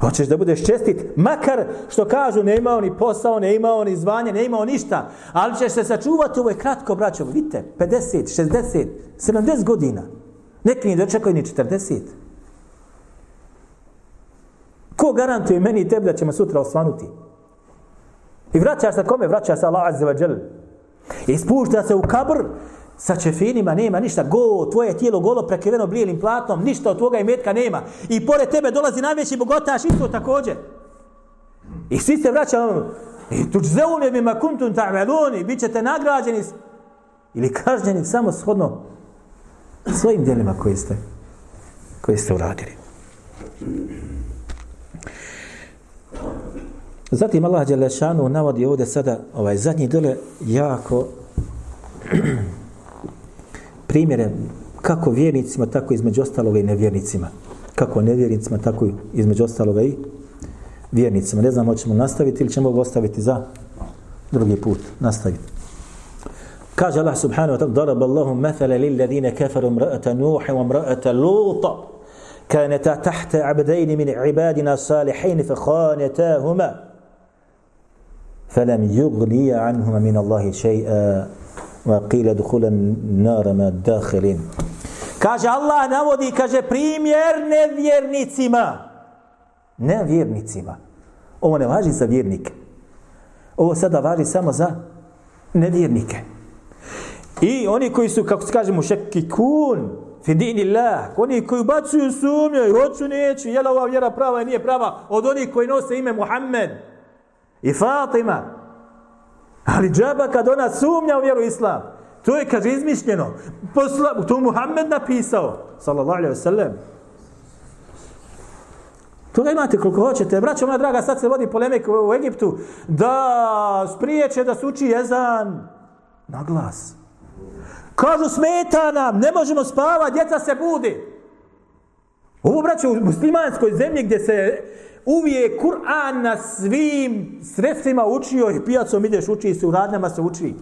Hoćeš 0.00 0.28
da 0.28 0.36
budeš 0.36 0.66
čestit, 0.66 1.16
makar 1.16 1.64
što 1.88 2.04
kažu 2.04 2.42
ne 2.42 2.56
imao 2.56 2.80
ni 2.80 2.96
posao, 2.98 3.40
ne 3.40 3.54
imao 3.56 3.84
ni 3.84 3.96
zvanje, 3.96 4.32
ne 4.32 4.44
imao 4.44 4.64
ništa, 4.64 5.10
ali 5.32 5.56
ćeš 5.56 5.72
se 5.72 5.84
sačuvati, 5.84 6.40
ovo 6.40 6.50
je 6.50 6.58
kratko, 6.58 6.94
braćo, 6.94 7.24
vidite, 7.24 7.64
50, 7.78 8.42
60, 8.42 8.86
70 9.18 9.64
godina. 9.64 10.02
Neki 10.64 10.88
ni 10.88 10.96
dočekaju 10.96 11.34
ni 11.34 11.42
40. 11.42 12.00
Ko 14.96 15.12
garantuje 15.12 15.60
meni 15.60 15.80
i 15.80 15.88
tebi 15.88 16.06
da 16.06 16.12
ćemo 16.12 16.32
sutra 16.32 16.60
osvanuti? 16.60 17.04
I 18.52 18.58
vraćaš 18.58 18.94
se 18.94 19.04
kome? 19.04 19.26
Vraćaš 19.26 19.58
se 19.58 19.66
Allah 19.66 19.82
Azza 19.86 20.06
wa 20.06 20.20
Jal. 20.20 20.36
I 21.26 21.38
spušta 21.38 21.82
se 21.82 21.94
u 21.94 22.02
kabr, 22.02 22.44
sa 22.98 23.16
čefinima 23.16 23.74
nema 23.74 24.00
ništa, 24.00 24.22
go, 24.22 24.70
tvoje 24.72 24.98
tijelo 24.98 25.20
golo 25.20 25.46
prekriveno 25.46 25.86
blijelim 25.86 26.20
platnom, 26.20 26.64
ništa 26.64 26.90
od 26.90 26.98
tvoga 26.98 27.18
imetka 27.18 27.52
nema. 27.52 27.82
I 28.08 28.26
pored 28.26 28.48
tebe 28.48 28.70
dolazi 28.70 29.00
najveći 29.00 29.36
bogotaš 29.36 29.84
isto 29.84 30.08
također. 30.08 30.54
I 31.90 31.98
svi 31.98 32.16
se 32.16 32.30
vraćaju, 32.30 32.62
ono, 32.68 32.86
e, 33.30 33.36
i 33.36 33.50
tuč 33.50 33.64
zeum 33.64 34.12
bima 34.12 34.34
kuntum 34.40 34.74
ta'meluni, 34.74 35.44
bit 35.46 35.60
ćete 35.60 35.82
nagrađeni 35.82 36.42
ili 37.34 37.52
kažnjeni 37.52 38.04
samo 38.04 38.32
shodno 38.32 38.82
svojim 40.00 40.24
dijelima 40.24 40.54
koji 40.62 40.76
ste, 40.76 40.96
koji 42.00 42.18
ste 42.18 42.34
uradili. 42.34 42.72
Zatim 47.10 47.44
Allah 47.44 47.66
Đelešanu 47.66 48.28
navodi 48.28 48.66
ovdje 48.66 48.86
sada 48.86 49.18
ovaj 49.34 49.56
zadnji 49.56 49.88
dole 49.88 50.16
jako 50.40 51.06
primjere 53.87 54.29
kako 54.81 55.11
vjernicima, 55.11 55.65
tako 55.65 55.93
između 55.93 56.21
ostaloga 56.21 56.59
i 56.59 56.63
nevjernicima. 56.63 57.27
Kako 57.75 58.01
nevjernicima, 58.01 58.57
tako 58.57 58.87
između 59.13 59.43
ostaloga 59.43 59.81
i 59.81 59.95
vjernicima. 60.91 61.41
Ne 61.41 61.51
znam, 61.51 61.65
hoćemo 61.65 61.93
nastaviti 61.93 62.43
ili 62.43 62.51
ćemo 62.51 62.69
ovo 62.69 62.81
ostaviti 62.81 63.21
za 63.21 63.45
drugi 64.31 64.55
put. 64.55 64.79
Nastaviti. 64.99 65.43
Kaže 66.75 66.99
Allah 66.99 67.17
subhanahu 67.17 67.57
wa 67.57 67.59
ta'ala 67.59 67.73
darab 67.73 68.03
Allahu 68.03 68.35
mathala 68.35 68.77
lil 68.77 68.97
ladina 68.99 69.31
kafaru 69.31 69.69
imra'ata 69.69 70.13
Nuh 70.13 70.41
wa 70.49 70.65
imra'ata 70.65 71.13
Lut 71.13 71.65
كانتا 72.49 72.95
تحت 72.95 73.35
عبدين 73.35 73.97
من 73.97 74.09
عبادنا 74.09 74.73
الصالحين 74.73 75.43
فخانتاهما 75.43 76.83
فلم 78.47 78.91
يغني 78.91 79.53
عنهما 79.53 79.99
من 79.99 80.17
الله 80.17 80.51
شيئا 80.51 81.27
wa 81.88 82.08
qila 82.08 82.34
dukhula 82.34 82.70
nar 82.70 83.54
ma 83.54 83.70
dakhilin. 83.70 84.40
Kaže 85.18 85.48
Allah 85.48 85.90
navodi 85.90 86.32
kaže 86.32 86.62
primjer 86.62 87.48
nevjernicima. 87.48 88.78
Nevjernicima. 89.78 90.76
Ovo 91.40 91.58
ne 91.58 91.66
važi 91.66 91.92
za 91.92 92.04
vjernike. 92.04 92.52
Ovo 93.56 93.74
sada 93.74 94.00
važi 94.00 94.24
samo 94.24 94.52
za 94.52 94.70
nevjernike. 95.54 96.16
I 97.40 97.66
oni 97.68 97.92
koji 97.92 98.08
su 98.08 98.24
kako 98.24 98.42
se 98.42 98.52
kažemo 98.52 98.82
šekki 98.82 99.28
kun 99.28 99.90
fi 100.24 100.34
dinillah 100.34 100.98
oni 101.16 101.46
koji 101.46 101.64
bacuju 101.64 102.12
sumnje 102.12 102.68
i 102.68 102.72
hoću 102.72 103.08
neću 103.08 103.48
jela 103.48 103.70
ova 103.70 103.84
vjera 103.84 104.10
prava 104.10 104.42
i 104.42 104.44
nije 104.44 104.62
prava? 104.62 105.00
Od 105.08 105.26
onih 105.26 105.50
koji 105.54 105.68
nose 105.68 105.98
ime 105.98 106.12
Muhammed 106.12 106.70
i 107.62 107.72
Fatima. 107.72 108.57
Ali 109.76 109.90
džaba 109.90 110.28
kad 110.28 110.48
ona 110.48 110.70
sumnja 110.70 111.18
u 111.18 111.20
vjeru 111.20 111.40
islam, 111.40 111.82
to 112.24 112.36
je, 112.36 112.44
kaže, 112.44 112.70
izmišljeno. 112.70 113.26
Posla, 113.74 114.26
to 114.26 114.40
Muhammed 114.40 114.88
napisao, 114.88 115.58
sallallahu 115.78 116.18
alaihi 116.18 116.34
wasallam. 116.34 116.70
Toga 119.32 119.50
imate 119.50 119.78
koliko 119.78 120.00
hoćete. 120.00 120.40
Braćo 120.40 120.66
moja 120.66 120.78
draga, 120.78 121.02
sad 121.02 121.20
se 121.20 121.28
vodi 121.28 121.46
polemik 121.46 121.88
u, 121.88 122.08
u 122.08 122.14
Egiptu 122.14 122.58
da 122.88 123.94
spriječe 123.96 124.44
da 124.44 124.54
se 124.54 124.66
uči 124.66 124.86
jezan 124.86 125.68
na 126.28 126.42
glas. 126.42 126.94
Kažu 127.94 128.28
smeta 128.28 128.92
nam, 128.92 129.18
ne 129.18 129.32
možemo 129.32 129.64
spavati, 129.64 130.12
djeca 130.12 130.38
se 130.38 130.54
budi. 130.54 131.18
Ovo 132.42 132.62
braćo 132.62 132.90
u 132.90 132.94
muslimanskoj 132.94 133.72
zemlji 133.72 134.02
gdje 134.02 134.18
se 134.18 134.62
uvijek 135.08 135.60
Kur'an 135.60 136.22
na 136.22 136.36
svim 136.36 137.40
sredstvima 137.42 138.06
učio 138.06 138.50
i 138.50 138.64
pijacom 138.64 139.04
ideš 139.04 139.28
uči 139.28 139.54
se, 139.54 139.66
u 139.66 139.70
radnjama 139.70 140.10
se 140.10 140.20
uči. 140.20 140.54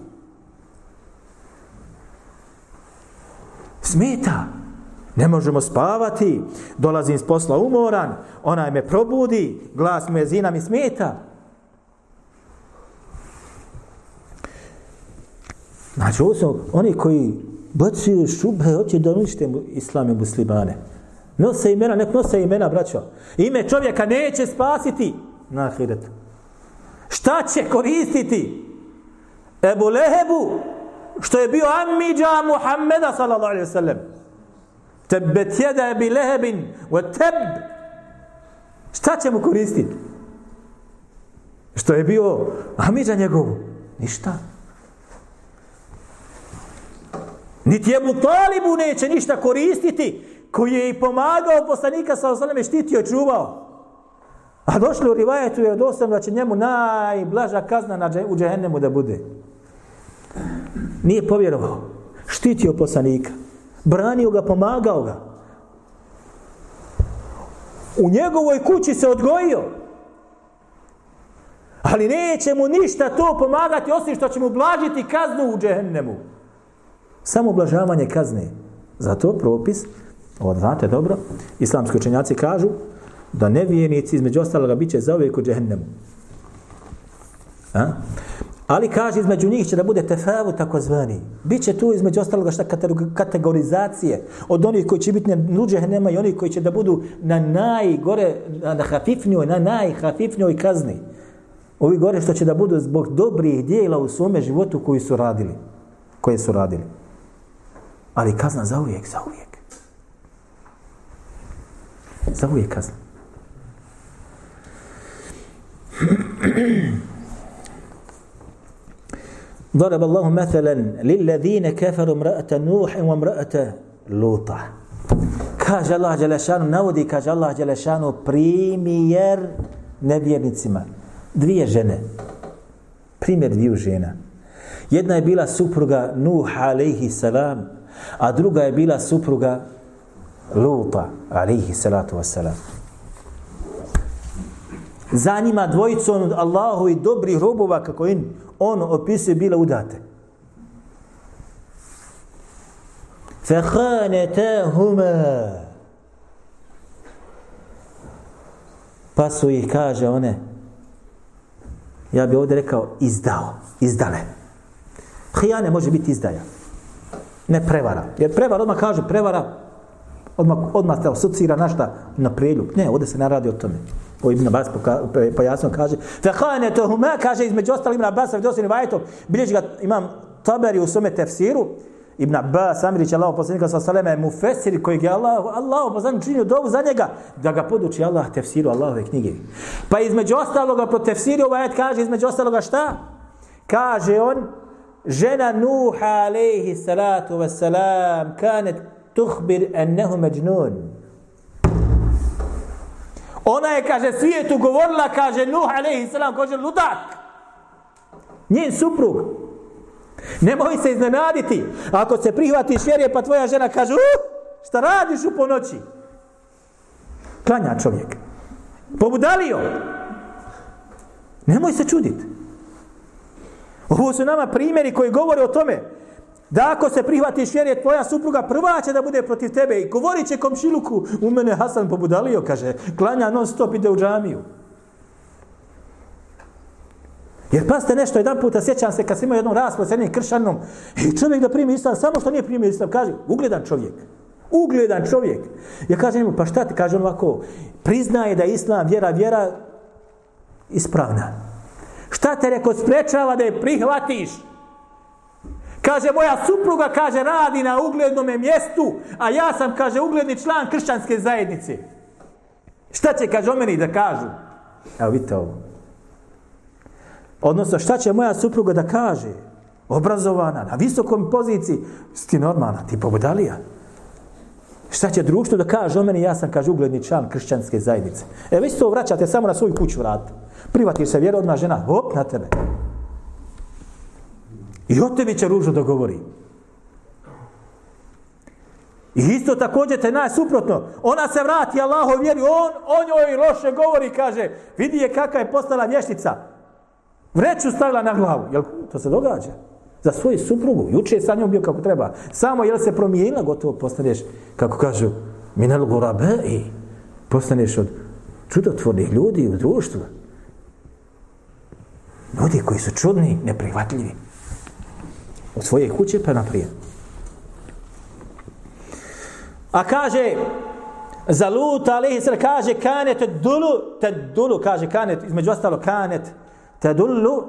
Smeta. 3.83 4.45
Ne 5.17 5.29
možemo 5.29 5.61
spavati. 5.61 6.41
Dolazim 6.79 7.19
s 7.19 7.23
posla 7.23 7.59
umoran. 7.59 8.17
Onaj 8.43 8.71
me 8.71 8.87
probudi. 8.87 9.61
Glas 9.75 10.09
me 10.09 10.27
zina 10.27 10.51
mi 10.51 10.61
smeta. 10.61 11.23
Znači, 15.95 16.23
ovo 16.23 16.35
su 16.35 16.61
oni 16.73 16.93
koji 16.93 17.35
bacaju 17.73 18.27
šube, 18.27 18.65
hoće 18.65 18.99
da 18.99 19.13
unište 19.13 19.49
islame 19.69 20.15
muslimane. 20.15 20.77
Nose 21.39 21.73
imena, 21.73 21.95
nek 21.95 22.15
nose 22.15 22.43
imena, 22.43 22.69
braćo. 22.69 23.03
Ime 23.37 23.69
čovjeka 23.69 24.07
neće 24.07 24.47
spasiti 24.47 25.15
na 25.51 25.67
ahiretu. 25.67 26.07
Šta 27.09 27.43
će 27.55 27.69
koristiti? 27.71 28.65
Ebu 29.63 29.89
Lehebu, 29.89 30.61
što 31.21 31.39
je 31.39 31.49
bio 31.49 31.65
amidža 31.67 32.43
Muhammeda, 32.47 33.13
sallallahu 33.17 33.51
alaihi 33.51 33.67
sallam. 33.67 33.97
Tebet 35.07 35.61
jeda 35.61 35.89
ebi 35.91 36.11
Lehebin, 36.11 36.75
wa 36.91 37.03
teb. 37.03 37.35
Šta 38.93 39.17
će 39.17 39.31
mu 39.31 39.43
koristiti? 39.43 39.95
Što 41.75 41.93
je 41.93 42.05
bio 42.05 42.47
amidža 42.77 43.15
njegovu? 43.15 43.57
Ništa. 43.99 44.39
Niti 47.65 47.91
je 47.91 48.01
mu 48.01 48.15
talibu 48.15 48.77
neće 48.79 49.09
ništa 49.09 49.41
koristiti, 49.41 50.25
koji 50.57 50.73
je 50.73 50.91
i 50.91 51.01
pomagao 51.01 51.67
poslanika 51.67 52.17
sa 52.17 52.31
osaleme 52.31 52.65
štitio 52.65 53.03
čuvao. 53.03 53.67
A 54.65 54.79
došli 54.79 55.11
u 55.11 55.15
rivajetu 55.15 55.61
je 55.61 55.73
od 55.73 56.09
da 56.09 56.21
će 56.21 56.31
njemu 56.31 56.57
najblaža 56.57 57.67
kazna 57.67 57.97
na 57.97 58.09
dže, 58.09 58.25
u 58.29 58.37
džehennemu 58.37 58.81
da 58.81 58.91
bude. 58.91 59.21
Nije 61.03 61.29
povjerovao. 61.29 61.81
Štitio 62.27 62.73
poslanika. 62.73 63.31
Branio 63.85 64.31
ga, 64.31 64.43
pomagao 64.43 65.03
ga. 65.03 65.21
U 67.99 68.11
njegovoj 68.11 68.65
kući 68.65 68.95
se 68.95 69.09
odgojio. 69.09 69.63
Ali 71.83 72.09
neće 72.09 72.55
mu 72.55 72.69
ništa 72.69 73.09
to 73.09 73.37
pomagati 73.39 73.93
osim 73.93 74.15
što 74.15 74.29
će 74.29 74.41
mu 74.41 74.51
blažiti 74.51 75.11
kaznu 75.11 75.55
u 75.55 75.59
džehennemu. 75.59 76.17
Samo 77.23 77.53
blažavanje 77.53 78.09
kazne. 78.09 78.51
Zato 78.99 79.39
propis 79.39 79.87
Ovo 80.41 80.55
znate 80.55 80.89
dobro. 80.89 81.17
Islamski 81.59 81.97
učenjaci 81.97 82.35
kažu 82.35 82.69
da 83.33 83.49
nevijenici 83.49 84.17
između 84.17 84.41
ostaloga 84.41 84.75
bit 84.75 84.91
će 84.91 85.01
zauvijek 85.01 85.39
u 85.39 85.43
džehennemu. 85.43 85.85
A? 87.75 87.87
Ali 88.67 88.89
kaže 88.89 89.21
između 89.21 89.49
njih 89.49 89.67
će 89.67 89.77
da 89.77 89.83
bude 89.83 90.03
tefavu 90.07 90.53
takozvani. 90.53 91.21
Biće 91.45 91.73
tu 91.73 91.93
između 91.93 92.21
ostaloga 92.21 92.51
šta 92.51 92.65
kategorizacije 93.15 94.23
od 94.49 94.65
onih 94.65 94.87
koji 94.87 95.01
će 95.01 95.13
biti 95.13 95.31
na 95.31 95.87
nema 95.87 96.11
i 96.11 96.17
onih 96.19 96.37
koji 96.37 96.51
će 96.51 96.61
da 96.61 96.71
budu 96.71 97.03
na 97.23 97.41
najgore, 97.41 98.35
na 98.63 98.85
hafifnjoj, 98.85 99.47
na 99.47 99.59
najhafifnjoj 99.59 100.57
kazni. 100.57 100.97
Ovi 101.81 101.99
gore 101.99 102.21
što 102.21 102.33
će 102.33 102.45
da 102.45 102.55
budu 102.55 102.81
zbog 102.81 103.15
dobrih 103.15 103.65
dijela 103.65 103.99
u 103.99 104.09
svome 104.09 104.41
životu 104.41 104.81
koji 104.81 105.01
su 105.01 105.17
radili. 105.17 105.55
Koje 106.21 106.39
su 106.39 106.53
radili. 106.53 106.83
Ali 108.15 108.37
kazna 108.37 108.65
za 108.65 108.81
uvijek, 108.81 109.09
za 109.09 109.19
uvijek 109.27 109.46
Za 112.34 112.48
uvijek 112.48 112.70
kazna. 112.70 112.94
ضرب 119.78 120.04
الله 120.04 120.30
مثلا 120.30 120.74
للذين 121.04 121.70
كفروا 121.70 122.16
امرأة 122.16 122.52
نوح 122.52 122.98
وامرأة 123.00 123.74
لوطة 124.10 124.60
kaže 125.58 125.96
Allah 125.96 126.20
Đelešanu, 126.20 126.68
navodi, 126.70 127.08
kaže 127.08 127.32
Allah 127.32 127.56
Đelešanu, 127.58 128.14
primjer 128.26 129.40
nevjernicima. 130.02 130.86
Dvije 131.34 131.68
žene. 131.68 132.00
Primjer 133.20 133.52
dviju 133.52 133.76
žena. 133.76 134.14
Jedna 134.90 135.16
je 135.16 135.22
bila 135.22 135.48
supruga 135.48 136.14
Nuh 136.16 136.50
alaihi 136.58 137.10
salam, 137.10 137.70
a 138.18 138.32
druga 138.32 138.62
je 138.62 138.72
bila 138.72 139.00
supruga 139.00 139.62
Luta 140.56 141.15
alaihi 141.30 141.74
salatu 141.74 142.16
wasalam. 142.16 142.54
Za 145.12 145.40
njima 145.40 145.68
dvojicom 145.68 146.22
od 146.22 146.32
Allahu 146.32 146.90
i 146.90 146.96
dobrih 146.96 147.38
robova 147.38 147.84
kako 147.84 148.08
in 148.08 148.34
on 148.60 148.82
opisuje 148.82 149.36
bila 149.36 149.58
udate. 149.58 150.02
فَخَانَتَهُمَا 153.48 155.52
Pa 159.16 159.30
su 159.30 159.50
ih, 159.50 159.68
kaže 159.72 160.10
one, 160.10 160.40
ja 162.12 162.28
bih 162.28 162.38
ovdje 162.38 162.56
rekao, 162.56 162.88
izdao, 163.00 163.54
izdale. 163.80 164.18
Hijane 165.42 165.72
može 165.72 165.92
biti 165.92 166.12
izdaja. 166.12 166.42
Ne 167.48 167.68
prevara. 167.68 168.04
Jer 168.18 168.36
prevara, 168.36 168.64
odmah 168.64 168.78
kaže 168.78 169.08
prevara, 169.08 169.58
odmah, 170.37 170.59
odmah 170.75 171.03
te 171.03 171.09
asocira 171.09 171.57
na 171.57 171.69
šta? 171.69 171.95
Na 172.17 172.31
preljub. 172.31 172.67
Ne, 172.77 172.91
ovdje 172.91 173.07
se 173.07 173.19
ne 173.19 173.29
radi 173.29 173.49
o 173.49 173.53
tome. 173.53 173.75
Ovo 174.23 174.31
Ibn 174.31 174.47
Abbas 174.47 174.69
pojasno 175.37 175.71
kaže. 175.71 175.97
Fehane 176.23 176.75
tohuma, 176.75 177.17
kaže 177.23 177.47
između 177.47 177.73
ostali 177.73 177.95
Ibn 177.95 178.05
Abbas, 178.05 178.33
vidio 178.33 178.53
se 178.53 178.63
ni 178.63 178.69
vajetom. 178.69 179.01
Bilježi 179.29 179.53
ga, 179.53 179.63
imam 179.83 180.09
taberi 180.43 180.79
u 180.79 180.87
sume 180.87 181.11
tefsiru. 181.11 181.67
Ibn 182.19 182.37
Abbas, 182.37 182.85
Amirić, 182.85 183.13
Allaho 183.13 183.37
poslanika 183.37 183.69
sa 183.69 183.81
Saleme, 183.81 184.17
mu 184.17 184.31
fesir 184.31 184.83
kojeg 184.83 185.03
je 185.03 185.11
Allah, 185.11 185.45
Allah 185.57 185.93
poslanik 185.93 186.25
činio 186.25 186.45
dovu 186.45 186.69
za 186.69 186.83
njega, 186.83 187.09
da 187.43 187.53
ga 187.53 187.63
poduči 187.63 188.05
Allah 188.05 188.31
tefsiru 188.35 188.71
Allahove 188.71 189.05
knjige. 189.05 189.33
Pa 189.89 190.01
između 190.01 190.37
ostaloga, 190.37 190.87
po 190.87 190.99
tefsiru 190.99 191.45
ovaj 191.45 191.61
ajet 191.61 191.77
kaže, 191.77 192.03
između 192.03 192.27
ostaloga 192.27 192.61
šta? 192.61 192.97
Kaže 193.67 194.21
on, 194.21 194.37
žena 195.07 195.53
Nuh, 195.53 196.03
alaihi 196.03 196.75
salatu 196.75 197.35
wasalam, 197.35 198.37
kanet 198.41 198.77
tuhbir 199.17 199.71
ennehu 199.75 200.17
međnun. 200.17 200.93
Ona 203.45 203.69
je, 203.69 203.85
kaže, 203.85 204.13
svijetu 204.13 204.59
govorila, 204.59 205.09
kaže 205.15 205.47
Nuh, 205.47 205.71
alaihi 205.79 206.09
salam, 206.09 206.37
kaže, 206.37 206.57
ludak. 206.57 206.99
Njen 208.49 208.73
suprug, 208.73 209.17
Nemoj 210.41 210.77
se 210.83 210.93
iznenaditi. 210.93 211.65
Ako 211.93 212.17
se 212.17 212.33
prihvatiš 212.33 212.85
vjerje, 212.87 213.13
pa 213.13 213.23
tvoja 213.23 213.47
žena 213.47 213.69
kaže, 213.69 213.93
uh, 213.93 213.99
šta 214.69 214.81
radiš 214.81 215.25
u 215.25 215.37
ponoći? 215.37 215.77
Klanja 217.47 217.79
čovjek. 217.83 218.17
Pobudalio. 219.01 219.59
Nemoj 221.47 221.73
se 221.73 221.85
čuditi. 221.85 222.25
Ovo 223.89 224.13
su 224.13 224.25
nama 224.25 224.47
primjeri 224.47 224.95
koji 224.95 225.11
govore 225.11 225.43
o 225.43 225.49
tome 225.49 225.83
da 226.51 226.75
ako 226.77 226.91
se 226.91 227.03
prihvatiš 227.03 227.55
vjerje, 227.55 227.83
tvoja 227.83 228.05
supruga 228.05 228.43
prva 228.43 228.81
će 228.85 228.93
da 228.93 229.03
bude 229.03 229.23
protiv 229.23 229.49
tebe 229.49 229.81
i 229.81 229.89
govorit 229.89 230.27
će 230.27 230.37
komšiluku, 230.37 231.07
u 231.23 231.31
mene 231.31 231.55
Hasan 231.55 231.89
pobudalio, 231.89 232.43
kaže, 232.47 232.73
klanja 232.99 233.31
non 233.31 233.47
stop, 233.47 233.75
ide 233.75 233.91
u 233.91 233.97
džamiju. 233.97 234.39
Jer 237.53 237.69
pazite 237.69 237.95
nešto, 237.95 238.19
jedan 238.19 238.41
puta 238.41 238.61
sjećam 238.61 238.93
se 238.93 239.05
kad 239.05 239.19
sam 239.19 239.27
imao 239.27 239.37
jednom 239.37 239.55
raspravu 239.55 239.89
s 239.89 239.91
jednim 239.91 240.13
kršanom 240.13 240.57
i 240.97 241.17
čovjek 241.17 241.43
da 241.43 241.49
primi 241.49 241.75
islam, 241.75 241.97
samo 241.97 242.21
što 242.21 242.31
nije 242.31 242.43
primio 242.43 242.69
islam, 242.69 242.91
kaže, 242.91 243.13
ugledan 243.29 243.63
čovjek. 243.65 243.93
Ugledan 244.51 245.07
čovjek. 245.11 245.41
Ja 245.89 245.97
kažem 245.97 246.27
mu, 246.27 246.37
pa 246.37 246.47
šta 246.47 246.65
ti, 246.65 246.75
kaže 246.75 246.97
on 246.97 247.03
ovako, 247.03 247.41
priznaje 247.83 248.35
da 248.35 248.43
je 248.43 248.55
islam 248.55 248.87
vjera, 248.87 249.11
vjera 249.11 249.51
ispravna. 250.71 251.47
Šta 252.11 252.37
te 252.37 252.51
reko 252.51 252.75
sprečava 252.75 253.37
da 253.37 253.45
je 253.45 253.61
prihvatiš? 253.61 254.31
Kaže, 255.87 256.11
moja 256.15 256.37
supruga, 256.47 256.89
kaže, 256.95 257.23
radi 257.23 257.63
na 257.63 257.79
uglednom 257.81 258.27
mjestu, 258.27 258.95
a 259.19 259.31
ja 259.31 259.53
sam, 259.53 259.75
kaže, 259.77 260.01
ugledni 260.01 260.37
član 260.37 260.71
kršćanske 260.71 261.19
zajednice. 261.19 261.79
Šta 262.91 263.13
će, 263.13 263.27
kaže, 263.27 263.51
o 263.51 263.55
meni 263.55 263.77
da 263.77 263.93
kažu? 263.93 264.27
Evo, 264.99 265.11
vidite 265.11 265.37
ovo. 265.37 265.55
Odnosno, 267.43 267.79
šta 267.79 267.99
će 267.99 268.13
moja 268.13 268.35
supruga 268.35 268.73
da 268.73 268.87
kaže? 268.87 269.33
Obrazovana, 269.89 270.65
na 270.65 270.77
visokom 270.77 271.31
poziciji. 271.31 271.79
Ti 272.27 272.39
normalna, 272.39 272.87
ti 272.87 273.01
pobudalija. 273.01 273.57
Šta 274.91 275.11
će 275.11 275.23
društvo 275.23 275.59
da 275.59 275.65
kaže 275.65 276.01
o 276.01 276.03
meni? 276.03 276.23
Ja 276.23 276.35
sam, 276.35 276.51
kaže, 276.51 276.71
ugledni 276.71 277.03
član 277.03 277.29
kršćanske 277.29 277.81
zajednice. 277.81 278.25
E, 278.51 278.61
vi 278.61 278.71
to 278.71 278.91
vraćate 278.91 279.27
samo 279.27 279.47
na 279.47 279.55
svoju 279.55 279.75
kuću 279.75 280.01
vrat. 280.01 280.33
Privatiš 280.73 281.09
se 281.09 281.21
vjerodna 281.21 281.57
žena, 281.57 281.85
hop, 281.87 282.15
na 282.15 282.25
tebe. 282.25 282.47
I 284.89 285.01
o 285.01 285.09
tebi 285.09 285.39
će 285.39 285.49
ružno 285.49 285.73
dogovori. 285.73 286.19
I 289.15 289.21
isto 289.21 289.55
također 289.55 290.01
te 290.01 290.13
najsuprotno. 290.13 290.83
Ona 291.03 291.29
se 291.29 291.43
vrati 291.43 291.81
Allaho 291.81 292.23
vjeri, 292.23 292.41
on 292.41 292.73
o 292.87 292.99
njoj 293.09 293.37
loše 293.37 293.73
govori, 293.73 294.11
kaže, 294.17 294.51
vidi 294.79 294.97
je 294.97 295.13
kakva 295.13 295.41
je 295.41 295.53
postala 295.53 295.85
vještica 295.85 296.57
vreću 297.37 297.71
stavila 297.71 298.03
na 298.03 298.15
glavu. 298.15 298.45
Jel 298.53 298.63
to 298.93 298.99
se 298.99 299.11
događa? 299.11 299.53
Za 300.03 300.13
svoju 300.13 300.39
suprugu. 300.39 300.89
Juče 300.91 301.15
je 301.15 301.21
sa 301.21 301.35
njom 301.35 301.51
bio 301.51 301.61
kako 301.61 301.81
treba. 301.81 302.15
Samo 302.33 302.65
jel 302.65 302.79
se 302.79 302.93
promijenila, 302.93 303.43
gotovo 303.43 303.73
postaneš, 303.73 304.19
kako 304.57 304.79
kažu, 304.79 305.11
minel 305.57 305.87
gurabe 305.87 306.29
i 306.45 306.65
postaneš 307.29 307.79
od 307.79 307.87
čudotvornih 308.49 309.13
ljudi 309.13 309.49
u 309.49 309.57
društvu. 309.57 310.01
Ljudi 312.41 312.63
koji 312.65 312.81
su 312.81 312.91
čudni, 312.91 313.39
neprihvatljivi 313.45 314.15
od 315.57 315.65
svoje 315.65 315.91
kuće 315.91 316.23
pa 316.23 316.33
naprijed. 316.33 316.69
A 319.73 319.85
kaže 319.85 320.35
za 321.29 321.49
Lut 321.49 321.89
alejhi 321.89 322.21
se 322.21 322.39
kaže 322.39 322.75
kanet 322.75 323.19
dulu 323.43 324.01
te 324.01 324.11
dulu 324.11 324.61
kaže 324.65 324.91
kanet 324.91 325.25
između 325.25 325.51
ostalo 325.51 325.81
kanet 325.85 326.23
te 326.79 326.95
dulu 326.95 327.45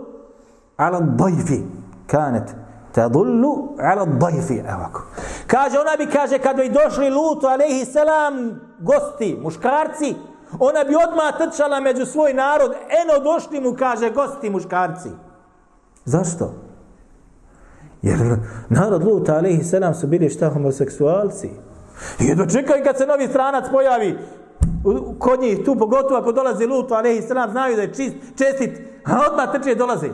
ala 0.77 0.99
dhayfi 0.99 1.61
kanet 2.07 2.55
te 2.91 3.09
dulu 3.09 3.75
ala 3.79 4.05
dhayfi 4.05 4.59
evo 4.59 5.01
kaže 5.47 5.79
ona 5.79 5.91
bi 5.97 6.11
kaže 6.11 6.39
kad 6.39 6.55
bi 6.55 6.69
došli 6.69 7.09
Lut 7.09 7.43
alejhi 7.43 7.85
selam 7.85 8.61
gosti 8.79 9.39
muškarci 9.41 10.15
ona 10.59 10.83
bi 10.83 10.95
odma 10.95 11.31
trčala 11.37 11.79
među 11.79 12.05
svoj 12.05 12.33
narod 12.33 12.71
eno 12.71 13.23
došli 13.23 13.61
mu 13.61 13.75
kaže 13.79 14.09
gosti 14.09 14.49
muškarci. 14.49 15.09
Zašto? 16.05 16.53
Jer 18.01 18.37
narod 18.69 19.03
Lut 19.03 19.29
alaihi 19.29 19.63
selam 19.63 19.93
su 19.93 20.07
bili 20.07 20.29
šta 20.29 20.49
homoseksualci 20.49 21.49
i 22.19 22.25
jedno 22.25 22.45
čekaj 22.45 22.83
kad 22.83 22.97
se 22.97 23.05
novi 23.05 23.27
stranac 23.27 23.65
pojavi 23.71 24.17
kod 25.19 25.39
njih 25.39 25.59
tu 25.65 25.75
pogotovo 25.75 26.19
ako 26.19 26.31
dolazi 26.31 26.65
Lut 26.65 26.91
alaihi 26.91 27.21
selam 27.21 27.51
znaju 27.51 27.75
da 27.75 27.81
je 27.81 27.93
čist 27.93 28.15
čestit 28.37 28.71
A 29.07 29.19
odmah 29.31 29.51
trče 29.51 29.75
dolazi. 29.75 30.09